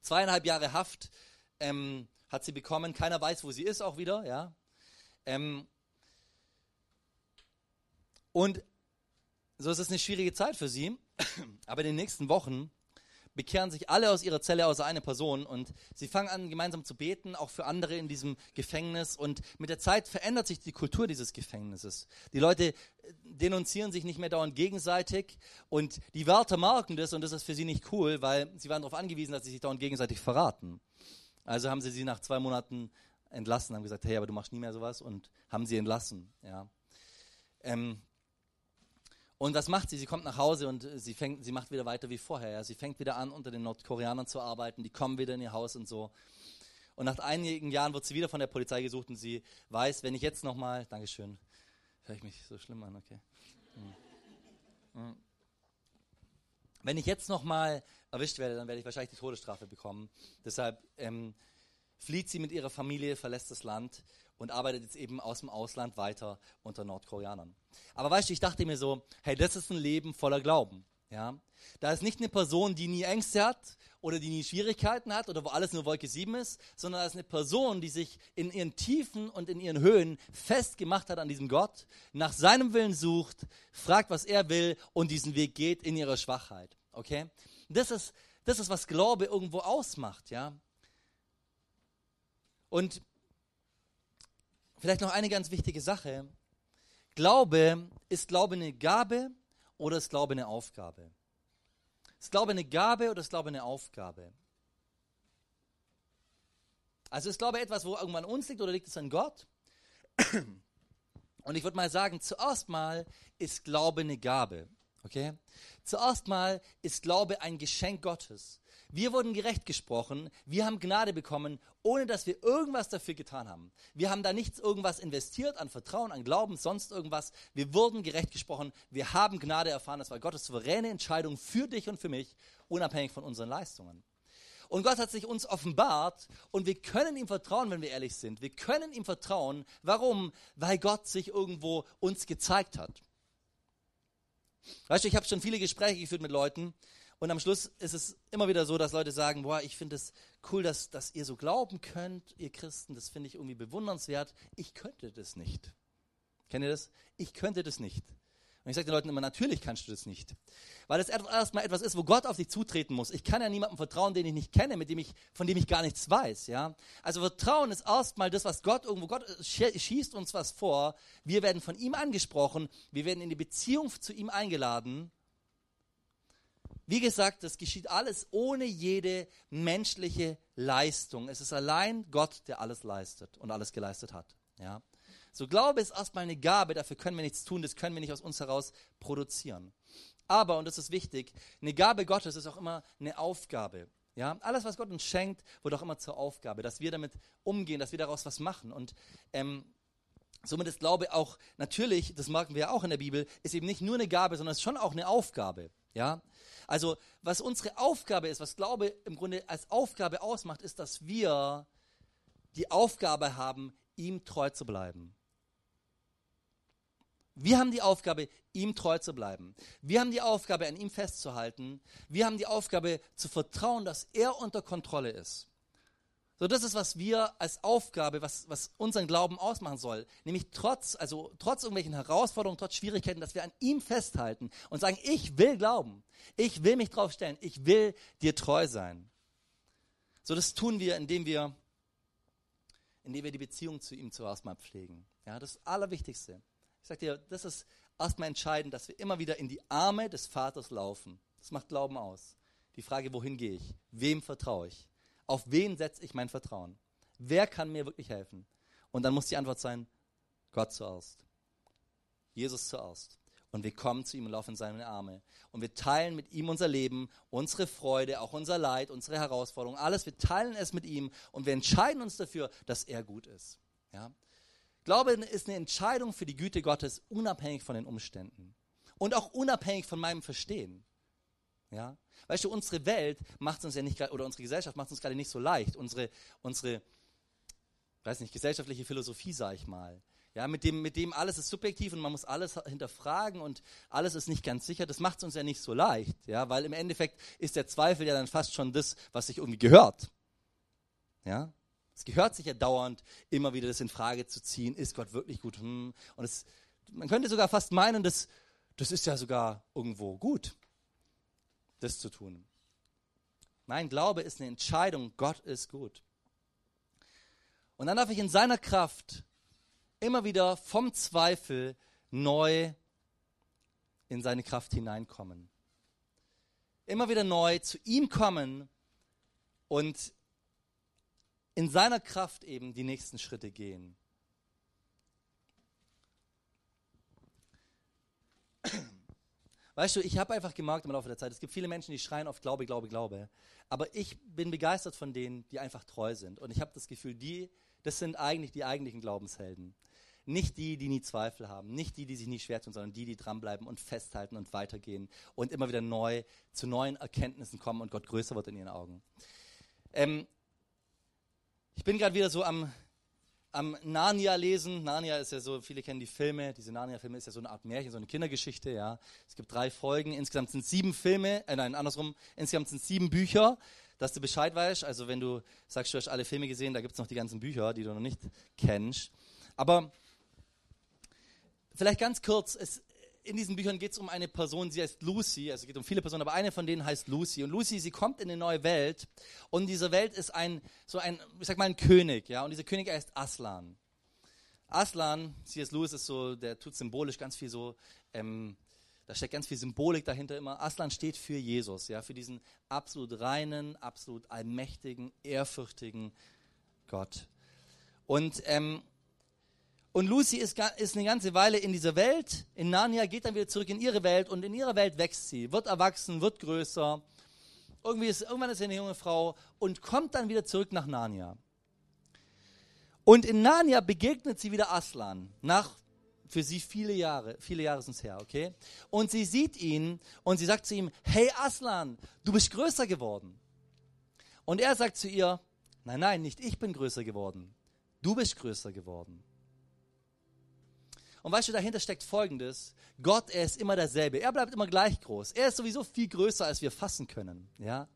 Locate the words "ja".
4.24-4.54, 36.42-36.68, 42.50-42.64, 71.10-71.38, 90.30-90.52, 163.40-163.48, 166.48-166.76, 184.58-184.80, 194.14-194.38, 202.60-202.70, 205.94-206.22, 245.26-245.40, 273.92-274.12, 281.70-281.96, 283.74-283.82, 290.34-290.46, 295.34-295.42, 296.26-296.48, 298.06-298.14, 301.24-301.52, 302.46-302.54, 309.06-309.16, 365.32-365.40, 367.26-367.32, 368.70-368.98, 392.28-392.42, 401.88-402.02, 447.58-447.88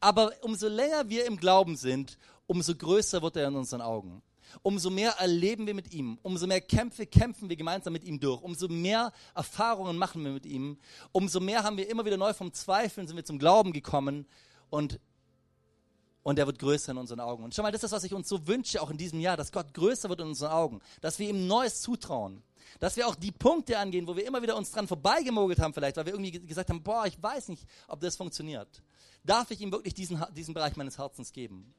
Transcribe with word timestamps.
Aber 0.00 0.32
umso 0.42 0.68
länger 0.68 1.08
wir 1.08 1.26
im 1.26 1.36
Glauben 1.36 1.76
sind, 1.76 2.18
umso 2.46 2.74
größer 2.74 3.22
wird 3.22 3.36
er 3.36 3.48
in 3.48 3.56
unseren 3.56 3.80
Augen. 3.80 4.22
Umso 4.62 4.90
mehr 4.90 5.12
erleben 5.18 5.66
wir 5.66 5.74
mit 5.74 5.92
ihm. 5.92 6.18
Umso 6.22 6.46
mehr 6.46 6.60
Kämpfe 6.60 7.06
kämpfen 7.06 7.48
wir 7.48 7.56
gemeinsam 7.56 7.92
mit 7.92 8.04
ihm 8.04 8.20
durch. 8.20 8.40
Umso 8.42 8.68
mehr 8.68 9.12
Erfahrungen 9.34 9.96
machen 9.96 10.24
wir 10.24 10.32
mit 10.32 10.46
ihm. 10.46 10.78
Umso 11.12 11.40
mehr 11.40 11.64
haben 11.64 11.76
wir 11.76 11.88
immer 11.88 12.04
wieder 12.04 12.16
neu 12.16 12.32
vom 12.32 12.52
Zweifeln, 12.52 13.06
sind 13.06 13.16
wir 13.16 13.24
zum 13.24 13.38
Glauben 13.38 13.72
gekommen. 13.72 14.26
Und 14.70 15.00
und 16.24 16.38
er 16.38 16.46
wird 16.46 16.58
größer 16.58 16.90
in 16.90 16.98
unseren 16.98 17.20
Augen. 17.20 17.44
Und 17.44 17.54
schau 17.54 17.62
mal, 17.62 17.70
das 17.70 17.84
ist 17.84 17.92
was 17.92 18.02
ich 18.02 18.12
uns 18.12 18.28
so 18.28 18.46
wünsche, 18.48 18.82
auch 18.82 18.90
in 18.90 18.96
diesem 18.96 19.20
Jahr, 19.20 19.36
dass 19.36 19.52
Gott 19.52 19.72
größer 19.72 20.08
wird 20.08 20.20
in 20.20 20.28
unseren 20.28 20.50
Augen, 20.50 20.80
dass 21.00 21.18
wir 21.20 21.28
ihm 21.28 21.46
Neues 21.46 21.82
zutrauen, 21.82 22.42
dass 22.80 22.96
wir 22.96 23.06
auch 23.06 23.14
die 23.14 23.30
Punkte 23.30 23.78
angehen, 23.78 24.06
wo 24.08 24.16
wir 24.16 24.26
immer 24.26 24.42
wieder 24.42 24.56
uns 24.56 24.72
dran 24.72 24.88
vorbeigemogelt 24.88 25.60
haben 25.60 25.74
vielleicht, 25.74 25.96
weil 25.96 26.06
wir 26.06 26.14
irgendwie 26.14 26.32
gesagt 26.32 26.70
haben, 26.70 26.82
boah, 26.82 27.06
ich 27.06 27.22
weiß 27.22 27.48
nicht, 27.48 27.64
ob 27.86 28.00
das 28.00 28.16
funktioniert. 28.16 28.82
Darf 29.22 29.50
ich 29.50 29.60
ihm 29.60 29.70
wirklich 29.70 29.94
diesen, 29.94 30.24
diesen 30.34 30.54
Bereich 30.54 30.76
meines 30.76 30.98
Herzens 30.98 31.32
geben? 31.32 31.74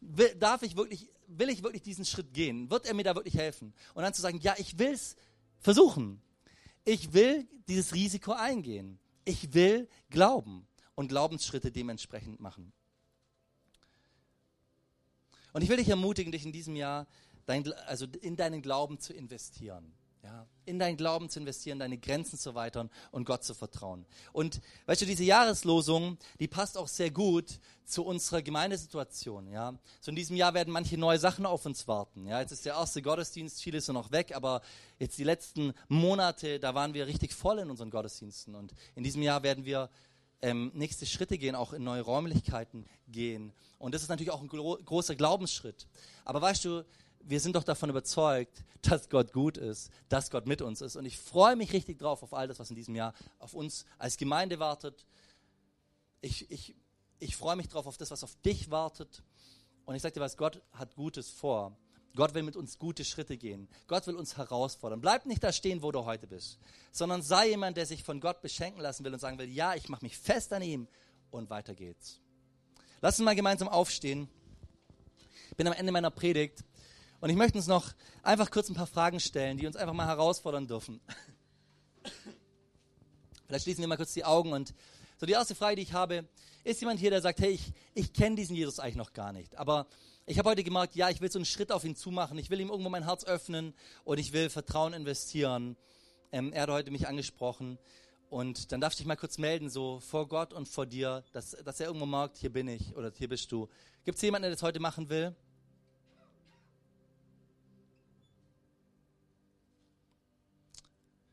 Will, 0.00 0.34
darf 0.34 0.62
ich 0.62 0.76
wirklich, 0.76 1.08
will 1.26 1.50
ich 1.50 1.62
wirklich 1.62 1.82
diesen 1.82 2.04
Schritt 2.04 2.32
gehen? 2.32 2.70
Wird 2.70 2.86
er 2.86 2.94
mir 2.94 3.04
da 3.04 3.14
wirklich 3.14 3.36
helfen? 3.36 3.74
Und 3.94 4.02
dann 4.02 4.14
zu 4.14 4.22
sagen, 4.22 4.40
ja, 4.40 4.54
ich 4.56 4.78
will 4.78 4.92
es 4.92 5.16
versuchen. 5.58 6.22
Ich 6.84 7.12
will 7.12 7.46
dieses 7.68 7.94
Risiko 7.94 8.32
eingehen. 8.32 8.98
Ich 9.24 9.52
will 9.52 9.88
glauben 10.08 10.66
und 10.94 11.08
Glaubensschritte 11.08 11.70
dementsprechend 11.70 12.40
machen. 12.40 12.72
Und 15.56 15.62
ich 15.62 15.70
will 15.70 15.78
dich 15.78 15.88
ermutigen, 15.88 16.32
dich 16.32 16.44
in 16.44 16.52
diesem 16.52 16.76
Jahr 16.76 17.06
dein, 17.46 17.72
also 17.86 18.04
in 18.20 18.36
deinen 18.36 18.60
Glauben 18.60 19.00
zu 19.00 19.14
investieren. 19.14 19.90
Ja, 20.22 20.46
in 20.66 20.78
deinen 20.78 20.98
Glauben 20.98 21.30
zu 21.30 21.40
investieren, 21.40 21.78
deine 21.78 21.96
Grenzen 21.96 22.38
zu 22.38 22.50
erweitern 22.50 22.90
und 23.10 23.24
Gott 23.24 23.42
zu 23.42 23.54
vertrauen. 23.54 24.04
Und 24.34 24.60
weißt 24.84 25.00
du, 25.00 25.06
diese 25.06 25.24
Jahreslosung, 25.24 26.18
die 26.40 26.46
passt 26.46 26.76
auch 26.76 26.88
sehr 26.88 27.10
gut 27.10 27.58
zu 27.86 28.04
unserer 28.04 28.42
Gemeindesituation. 28.42 29.48
Ja, 29.48 29.78
so 30.02 30.10
in 30.10 30.16
diesem 30.16 30.36
Jahr 30.36 30.52
werden 30.52 30.74
manche 30.74 30.98
neue 30.98 31.18
Sachen 31.18 31.46
auf 31.46 31.64
uns 31.64 31.88
warten. 31.88 32.26
Ja, 32.26 32.38
jetzt 32.40 32.52
ist 32.52 32.66
der 32.66 32.74
erste 32.74 33.00
Gottesdienst, 33.00 33.62
viele 33.62 33.80
sind 33.80 33.94
noch 33.94 34.10
weg, 34.10 34.36
aber 34.36 34.60
jetzt 34.98 35.16
die 35.16 35.24
letzten 35.24 35.72
Monate, 35.88 36.60
da 36.60 36.74
waren 36.74 36.92
wir 36.92 37.06
richtig 37.06 37.32
voll 37.32 37.60
in 37.60 37.70
unseren 37.70 37.88
Gottesdiensten. 37.88 38.54
Und 38.54 38.74
in 38.94 39.04
diesem 39.04 39.22
Jahr 39.22 39.42
werden 39.42 39.64
wir 39.64 39.88
ähm, 40.42 40.70
nächste 40.74 41.06
Schritte 41.06 41.38
gehen, 41.38 41.54
auch 41.54 41.72
in 41.72 41.84
neue 41.84 42.02
Räumlichkeiten 42.02 42.86
gehen. 43.08 43.52
Und 43.78 43.94
das 43.94 44.02
ist 44.02 44.08
natürlich 44.08 44.30
auch 44.30 44.40
ein 44.40 44.48
gro 44.48 44.76
großer 44.84 45.14
Glaubensschritt. 45.14 45.86
Aber 46.24 46.40
weißt 46.40 46.64
du, 46.64 46.84
wir 47.20 47.40
sind 47.40 47.56
doch 47.56 47.64
davon 47.64 47.90
überzeugt, 47.90 48.64
dass 48.82 49.08
Gott 49.08 49.32
gut 49.32 49.56
ist, 49.56 49.90
dass 50.08 50.30
Gott 50.30 50.46
mit 50.46 50.62
uns 50.62 50.80
ist. 50.80 50.96
Und 50.96 51.04
ich 51.04 51.18
freue 51.18 51.56
mich 51.56 51.72
richtig 51.72 51.98
drauf 51.98 52.22
auf 52.22 52.34
all 52.34 52.48
das, 52.48 52.58
was 52.58 52.70
in 52.70 52.76
diesem 52.76 52.94
Jahr 52.94 53.14
auf 53.38 53.54
uns 53.54 53.84
als 53.98 54.16
Gemeinde 54.16 54.58
wartet. 54.58 55.06
Ich, 56.20 56.50
ich, 56.50 56.74
ich 57.18 57.36
freue 57.36 57.56
mich 57.56 57.68
drauf 57.68 57.86
auf 57.86 57.96
das, 57.96 58.10
was 58.10 58.22
auf 58.24 58.34
dich 58.42 58.70
wartet. 58.70 59.22
Und 59.84 59.94
ich 59.94 60.02
sage 60.02 60.14
dir 60.14 60.20
was, 60.20 60.36
Gott 60.36 60.62
hat 60.72 60.94
Gutes 60.94 61.30
vor. 61.30 61.76
Gott 62.16 62.34
will 62.34 62.42
mit 62.42 62.56
uns 62.56 62.78
gute 62.78 63.04
Schritte 63.04 63.36
gehen. 63.36 63.68
Gott 63.86 64.06
will 64.06 64.16
uns 64.16 64.36
herausfordern. 64.36 65.00
Bleib 65.00 65.26
nicht 65.26 65.44
da 65.44 65.52
stehen, 65.52 65.82
wo 65.82 65.92
du 65.92 66.04
heute 66.04 66.26
bist, 66.26 66.58
sondern 66.90 67.22
sei 67.22 67.50
jemand, 67.50 67.76
der 67.76 67.86
sich 67.86 68.02
von 68.02 68.20
Gott 68.20 68.42
beschenken 68.42 68.80
lassen 68.80 69.04
will 69.04 69.12
und 69.12 69.20
sagen 69.20 69.38
will, 69.38 69.48
ja, 69.48 69.74
ich 69.74 69.88
mache 69.88 70.04
mich 70.04 70.16
fest 70.16 70.52
an 70.52 70.62
ihm 70.62 70.88
und 71.30 71.50
weiter 71.50 71.74
geht's. 71.74 72.20
Lass 73.00 73.18
uns 73.18 73.24
mal 73.24 73.36
gemeinsam 73.36 73.68
aufstehen. 73.68 74.28
Ich 75.50 75.56
bin 75.56 75.66
am 75.66 75.74
Ende 75.74 75.92
meiner 75.92 76.10
Predigt 76.10 76.64
und 77.20 77.30
ich 77.30 77.36
möchte 77.36 77.58
uns 77.58 77.66
noch 77.66 77.92
einfach 78.22 78.50
kurz 78.50 78.68
ein 78.68 78.74
paar 78.74 78.86
Fragen 78.86 79.20
stellen, 79.20 79.58
die 79.58 79.66
uns 79.66 79.76
einfach 79.76 79.94
mal 79.94 80.06
herausfordern 80.06 80.66
dürfen. 80.66 81.00
Vielleicht 83.46 83.64
schließen 83.64 83.82
wir 83.82 83.88
mal 83.88 83.96
kurz 83.96 84.12
die 84.12 84.24
Augen 84.24 84.52
und 84.52 84.74
so 85.18 85.26
die 85.26 85.32
erste 85.32 85.54
Frage, 85.54 85.76
die 85.76 85.82
ich 85.82 85.92
habe, 85.92 86.28
ist 86.64 86.80
jemand 86.80 86.98
hier, 87.00 87.10
der 87.10 87.22
sagt, 87.22 87.40
hey, 87.40 87.52
ich, 87.52 87.72
ich 87.94 88.12
kenne 88.12 88.36
diesen 88.36 88.56
Jesus 88.56 88.80
eigentlich 88.80 88.96
noch 88.96 89.12
gar 89.12 89.32
nicht, 89.32 89.56
aber 89.56 89.86
ich 90.28 90.38
habe 90.38 90.50
heute 90.50 90.64
gemerkt, 90.64 90.96
ja, 90.96 91.08
ich 91.08 91.20
will 91.20 91.30
so 91.30 91.38
einen 91.38 91.46
Schritt 91.46 91.70
auf 91.70 91.84
ihn 91.84 91.94
zumachen, 91.94 92.36
ich 92.36 92.50
will 92.50 92.60
ihm 92.60 92.68
irgendwo 92.68 92.90
mein 92.90 93.04
Herz 93.04 93.24
öffnen 93.24 93.72
und 94.04 94.18
ich 94.18 94.32
will 94.32 94.50
Vertrauen 94.50 94.92
investieren. 94.92 95.76
Ähm, 96.32 96.52
er 96.52 96.62
hat 96.62 96.70
heute 96.70 96.90
mich 96.90 97.06
angesprochen 97.06 97.78
und 98.28 98.72
dann 98.72 98.80
darf 98.80 98.92
ich 98.92 98.96
dich 98.96 99.06
mal 99.06 99.16
kurz 99.16 99.38
melden, 99.38 99.70
so 99.70 100.00
vor 100.00 100.26
Gott 100.26 100.52
und 100.52 100.66
vor 100.66 100.84
dir, 100.84 101.22
dass, 101.32 101.52
dass 101.64 101.78
er 101.78 101.86
irgendwo 101.86 102.06
merkt, 102.06 102.38
hier 102.38 102.52
bin 102.52 102.66
ich 102.66 102.96
oder 102.96 103.12
hier 103.16 103.28
bist 103.28 103.52
du. 103.52 103.68
Gibt 104.04 104.16
es 104.16 104.22
jemanden, 104.22 104.42
der 104.42 104.50
das 104.50 104.64
heute 104.64 104.80
machen 104.80 105.08
will? 105.08 105.32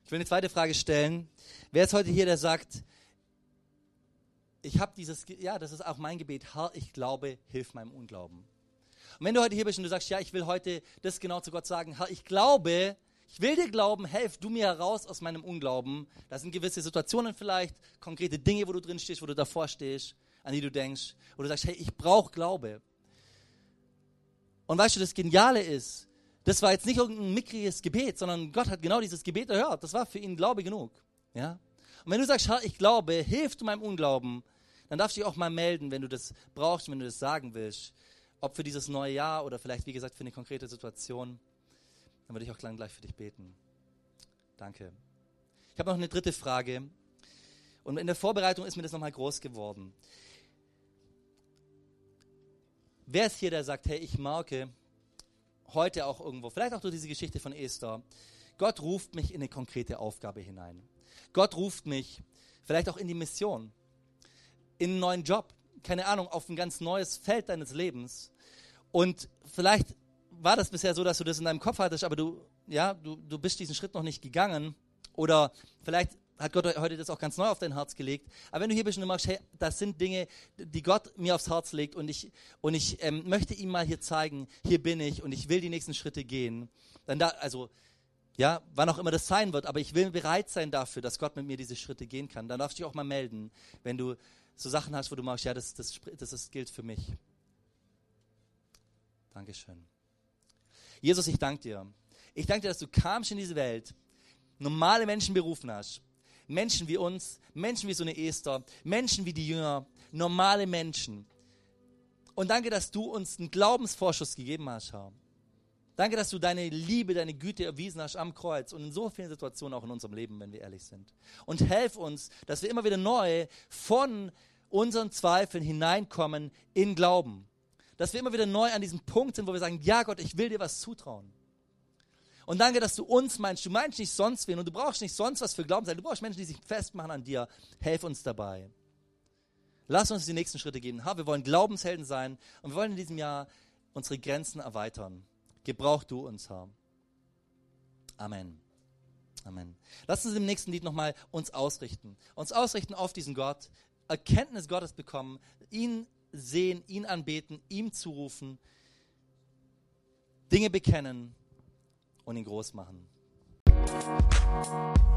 Ich 0.06 0.12
will 0.12 0.18
eine 0.18 0.26
zweite 0.26 0.50
Frage 0.50 0.76
stellen. 0.76 1.28
Wer 1.72 1.86
ist 1.86 1.94
heute 1.94 2.12
hier, 2.12 2.28
der 2.28 2.38
sagt, 2.38 2.84
ich 4.62 4.80
habe 4.80 4.94
dieses, 4.96 5.26
ja, 5.40 5.58
das 5.58 5.72
ist 5.72 5.84
auch 5.84 5.98
mein 5.98 6.20
Gebet, 6.20 6.54
Herr, 6.54 6.70
ich 6.76 6.94
glaube, 6.94 7.40
hilf 7.48 7.74
meinem 7.74 7.92
Unglauben. 7.92 8.53
Und 9.20 9.26
wenn 9.26 9.36
du 9.36 9.42
heute 9.42 9.56
hier 9.56 9.66
bist 9.66 9.78
und 9.78 9.84
du 9.84 9.90
sagst, 9.90 10.10
ja, 10.10 10.20
ich 10.20 10.34
will 10.34 10.46
heute 10.46 10.82
das 11.02 11.20
genau 11.20 11.40
zu 11.40 11.52
Gott 11.52 11.66
sagen, 11.66 11.96
ich 12.10 12.26
glaube, 12.26 12.98
ich 13.28 13.42
will 13.42 13.56
dir 13.56 13.70
glauben, 13.70 14.06
helf 14.06 14.38
du 14.38 14.50
mir 14.50 14.66
heraus 14.66 15.08
aus 15.08 15.22
meinem 15.22 15.44
Unglauben. 15.44 16.08
Da 16.30 16.38
sind 16.38 16.52
gewisse 16.52 16.82
Situationen 16.82 17.34
vielleicht, 17.34 17.76
konkrete 18.00 18.38
Dinge, 18.38 18.68
wo 18.68 18.74
du 18.74 18.80
drin 18.80 19.00
stehst, 19.00 19.22
wo 19.22 19.26
du 19.26 19.34
davor 19.34 19.68
stehst, 19.68 20.16
an 20.44 20.54
die 20.54 20.62
du 20.62 20.70
denkst, 20.70 21.16
wo 21.36 21.44
du 21.44 21.50
sagst, 21.50 21.66
hey, 21.66 21.74
ich 21.74 21.96
brauche 21.96 22.32
Glaube. 22.32 22.82
Und 24.68 24.78
weißt 24.78 24.96
du, 24.96 25.00
das 25.00 25.14
Geniale 25.14 25.62
ist, 25.62 26.08
das 26.44 26.62
war 26.62 26.74
jetzt 26.74 26.86
nicht 26.86 26.98
irgendein 26.98 27.34
mickriges 27.34 27.82
Gebet, 27.82 28.20
sondern 28.20 28.52
Gott 28.52 28.70
hat 28.70 28.82
genau 28.82 29.02
dieses 29.02 29.24
Gebet 29.24 29.50
erhört. 29.50 29.84
Das 29.84 29.94
war 29.94 30.06
für 30.06 30.20
ihn 30.20 30.36
Glaube 30.36 30.64
genug. 30.64 30.92
Ja? 31.34 31.58
Und 32.06 32.12
wenn 32.12 32.20
du 32.20 32.28
sagst, 32.28 32.48
Herr, 32.50 32.64
ich 32.64 32.78
glaube, 32.78 33.14
hilf 33.14 33.56
du 33.56 33.66
meinem 33.66 33.82
Unglauben, 33.82 34.44
dann 34.90 35.00
darfst 35.00 35.18
du 35.18 35.22
dich 35.22 35.28
auch 35.28 35.38
mal 35.38 35.50
melden, 35.50 35.90
wenn 35.90 36.02
du 36.02 36.10
das 36.10 36.34
brauchst, 36.54 36.88
wenn 36.92 37.00
du 37.00 37.06
das 37.06 37.18
sagen 37.18 37.54
willst 37.54 37.94
ob 38.44 38.58
für 38.58 38.64
dieses 38.64 38.90
neue 38.90 39.14
Jahr 39.14 39.46
oder 39.46 39.58
vielleicht, 39.58 39.86
wie 39.86 39.94
gesagt, 39.94 40.18
für 40.18 40.22
eine 40.22 40.32
konkrete 40.32 40.68
Situation, 40.68 41.40
dann 42.28 42.36
würde 42.36 42.44
ich 42.44 42.52
auch 42.52 42.58
gleich 42.58 42.92
für 42.92 43.02
dich 43.02 43.16
beten. 43.16 43.56
Danke. 44.58 44.92
Ich 45.74 45.80
habe 45.80 45.90
noch 45.90 45.96
eine 45.96 46.10
dritte 46.10 46.34
Frage. 46.34 46.84
Und 47.86 47.98
in 47.98 48.06
der 48.06 48.18
Vorbereitung 48.18 48.66
ist 48.66 48.76
mir 48.76 48.84
das 48.84 48.92
nochmal 48.92 49.14
groß 49.14 49.40
geworden. 49.40 49.94
Wer 53.06 53.28
ist 53.28 53.38
hier, 53.38 53.50
der 53.50 53.64
sagt, 53.64 53.86
hey, 53.86 54.00
ich 54.00 54.18
merke 54.18 54.68
heute 55.74 56.06
auch 56.06 56.20
irgendwo, 56.20 56.50
vielleicht 56.50 56.74
auch 56.74 56.82
durch 56.82 56.94
diese 56.94 57.08
Geschichte 57.08 57.40
von 57.40 57.54
Esther, 57.54 58.02
Gott 58.58 58.82
ruft 58.82 59.16
mich 59.16 59.34
in 59.34 59.38
eine 59.38 59.48
konkrete 59.48 60.00
Aufgabe 60.00 60.42
hinein. 60.42 60.84
Gott 61.32 61.56
ruft 61.56 61.86
mich 61.86 62.22
vielleicht 62.66 62.90
auch 62.90 62.98
in 62.98 63.08
die 63.08 63.14
Mission, 63.14 63.72
in 64.80 64.92
einen 64.92 65.00
neuen 65.00 65.24
Job, 65.24 65.54
keine 65.84 66.06
Ahnung, 66.06 66.28
auf 66.28 66.50
ein 66.50 66.56
ganz 66.56 66.82
neues 66.82 67.18
Feld 67.18 67.50
deines 67.50 67.74
Lebens. 67.74 68.32
Und 68.92 69.30
vielleicht 69.46 69.96
war 70.30 70.56
das 70.56 70.70
bisher 70.70 70.94
so, 70.94 71.04
dass 71.04 71.18
du 71.18 71.24
das 71.24 71.40
in 71.40 71.46
deinem 71.46 71.60
Kopf 71.60 71.80
hattest, 71.80 72.04
aber 72.04 72.16
du, 72.16 72.42
ja, 72.68 72.94
du, 72.94 73.16
du 73.16 73.38
bist 73.38 73.60
diesen 73.60 73.76
Schritt 73.76 73.94
noch 73.94 74.04
nicht 74.04 74.22
gegangen. 74.22 74.76
Oder 75.16 75.52
vielleicht 75.84 76.18
hat 76.40 76.54
Gott 76.54 76.78
heute 76.78 76.98
das 76.98 77.10
auch 77.10 77.20
ganz 77.20 77.38
neu 77.38 77.48
auf 77.48 77.60
dein 77.60 77.74
Herz 77.74 77.96
gelegt. 77.96 78.28
Aber 78.52 78.62
wenn 78.62 78.70
du 78.70 78.76
hier 78.76 78.84
bist 78.84 78.98
und 78.98 79.02
du 79.02 79.08
magst, 79.08 79.28
hey, 79.28 79.40
das 79.60 79.80
sind 79.80 80.00
Dinge, 80.00 80.28
die 80.58 80.82
Gott 80.82 81.18
mir 81.18 81.36
aufs 81.36 81.50
Herz 81.50 81.72
legt 81.72 81.96
und 81.96 82.10
ich, 82.10 82.32
und 82.62 82.74
ich 82.74 83.02
ähm, 83.04 83.24
möchte 83.26 83.54
ihm 83.54 83.70
mal 83.70 83.86
hier 83.86 84.02
zeigen, 84.02 84.48
hier 84.66 84.82
bin 84.82 85.00
ich 85.00 85.24
und 85.24 85.32
ich 85.32 85.50
will 85.50 85.62
die 85.62 85.70
nächsten 85.70 85.94
Schritte 85.94 86.24
gehen, 86.24 86.70
dann 87.06 87.20
da, 87.20 87.30
also, 87.40 87.70
ja, 88.36 88.62
wann 88.74 88.90
auch 88.90 88.98
immer 88.98 89.12
das 89.12 89.28
sein 89.28 89.54
wird, 89.54 89.68
aber 89.68 89.80
ich 89.80 89.94
will 89.94 90.10
bereit 90.10 90.50
sein 90.50 90.72
dafür, 90.72 91.02
dass 91.02 91.20
Gott 91.20 91.36
mit 91.36 91.46
mir 91.46 91.56
diese 91.56 91.76
Schritte 91.76 92.08
gehen 92.08 92.28
kann. 92.28 92.48
Dann 92.48 92.58
darfst 92.58 92.78
du 92.78 92.82
dich 92.82 92.90
auch 92.90 92.96
mal 92.96 93.04
melden, 93.04 93.52
wenn 93.84 93.98
du 93.98 94.16
so 94.56 94.70
Sachen 94.70 94.96
hast, 94.96 95.12
wo 95.12 95.16
du 95.16 95.24
magst, 95.24 95.46
ja, 95.46 95.54
das, 95.54 95.74
das, 95.74 96.00
das, 96.18 96.30
das 96.30 96.50
gilt 96.50 96.70
für 96.70 96.84
mich. 96.84 97.00
Dankeschön. 99.34 99.86
Jesus, 101.02 101.28
ich 101.28 101.38
danke 101.38 101.62
dir. 101.62 101.94
Ich 102.34 102.46
danke 102.46 102.62
dir, 102.62 102.68
dass 102.70 102.80
du 102.80 102.88
kamst 102.88 103.32
in 103.32 103.38
diese 103.38 103.56
Welt, 103.56 103.94
normale 104.60 105.06
Menschen 105.06 105.34
berufen 105.34 105.72
hast. 105.72 106.02
Menschen 106.48 106.88
wie 106.88 106.98
uns, 106.98 107.40
Menschen 107.54 107.88
wie 107.90 107.94
so 107.94 108.04
eine 108.04 108.16
Esther, 108.18 108.64
Menschen 108.84 109.26
wie 109.26 109.34
die 109.34 109.48
Jünger, 109.48 109.86
normale 110.12 110.68
Menschen. 110.68 111.26
Und 112.36 112.50
danke, 112.50 112.70
dass 112.70 112.92
du 112.92 113.04
uns 113.04 113.40
einen 113.40 113.52
Glaubensvorschuss 113.52 114.36
gegeben 114.36 114.70
hast, 114.70 114.94
Herr. 114.94 115.12
Danke, 115.96 116.16
dass 116.16 116.30
du 116.30 116.40
deine 116.40 116.70
Liebe, 116.70 117.14
deine 117.14 117.34
Güte 117.34 117.66
erwiesen 117.66 118.02
hast 118.02 118.16
am 118.16 118.34
Kreuz 118.34 118.74
und 118.74 118.84
in 118.84 118.92
so 118.92 119.10
vielen 119.10 119.30
Situationen 119.30 119.78
auch 119.78 119.84
in 119.84 119.92
unserem 119.92 120.14
Leben, 120.14 120.40
wenn 120.40 120.52
wir 120.52 120.62
ehrlich 120.62 120.84
sind. 120.84 121.14
Und 121.46 121.62
helf 121.62 121.96
uns, 121.96 122.30
dass 122.48 122.64
wir 122.64 122.70
immer 122.70 122.84
wieder 122.84 122.98
neu 122.98 123.48
von 123.70 124.32
unseren 124.70 125.12
Zweifeln 125.12 125.64
hineinkommen 125.64 126.52
in 126.74 126.96
Glauben 126.96 127.48
dass 127.98 128.14
wir 128.14 128.20
immer 128.20 128.34
wieder 128.34 128.46
neu 128.46 128.72
an 128.72 128.82
diesem 128.82 129.00
Punkt 129.00 129.36
sind, 129.36 129.48
wo 129.48 129.54
wir 129.54 129.60
sagen, 129.60 129.80
ja 129.82 130.04
Gott, 130.04 130.20
ich 130.20 130.38
will 130.38 130.50
dir 130.50 130.60
was 130.60 130.80
zutrauen. 130.80 131.32
Und 132.46 132.60
danke, 132.60 132.80
dass 132.80 132.96
du 132.96 133.04
uns 133.04 133.40
meinst. 133.40 133.66
Du 133.66 133.70
meinst 133.70 134.00
nicht 134.00 134.12
sonst 134.12 134.48
wen 134.48 134.60
und 134.60 134.68
du 134.68 134.72
brauchst 134.72 135.02
nicht 135.02 135.16
sonst 135.16 135.40
was 135.42 135.54
für 135.54 135.64
Glauben 135.64 135.86
sein. 135.86 135.96
Du 135.96 136.04
brauchst 136.04 136.22
Menschen, 136.22 136.40
die 136.40 136.46
sich 136.46 136.58
festmachen 136.66 137.12
an 137.12 137.24
dir. 137.24 137.48
Helf 137.80 138.04
uns 138.04 138.22
dabei. 138.22 138.70
Lass 139.88 140.12
uns 140.12 140.26
die 140.26 140.34
nächsten 140.34 140.60
Schritte 140.60 140.82
gehen. 140.82 141.06
Ha, 141.06 141.16
wir 141.16 141.26
wollen 141.26 141.44
Glaubenshelden 141.44 142.06
sein 142.06 142.38
und 142.62 142.72
wir 142.72 142.76
wollen 142.76 142.92
in 142.92 142.98
diesem 142.98 143.18
Jahr 143.18 143.48
unsere 143.94 144.18
Grenzen 144.18 144.60
erweitern. 144.60 145.26
Gebrauch 145.64 146.04
du 146.04 146.28
uns, 146.28 146.50
Herr. 146.50 146.70
Amen. 148.18 148.60
Amen. 149.46 149.76
Lass 150.08 150.26
uns 150.26 150.36
im 150.36 150.46
nächsten 150.46 150.72
Lied 150.72 150.84
nochmal 150.84 151.16
uns 151.32 151.52
ausrichten. 151.52 152.18
Uns 152.36 152.52
ausrichten 152.52 152.94
auf 152.94 153.14
diesen 153.14 153.34
Gott, 153.34 153.70
Erkenntnis 154.08 154.68
Gottes 154.68 154.94
bekommen, 154.94 155.40
ihn 155.70 156.08
sehen, 156.32 156.84
ihn 156.88 157.06
anbeten, 157.06 157.62
ihm 157.70 157.92
zurufen, 157.92 158.58
Dinge 160.52 160.70
bekennen 160.70 161.36
und 162.26 162.38
ihn 162.38 162.46
groß 162.46 162.74
machen. 162.74 163.08
Musik 163.66 165.14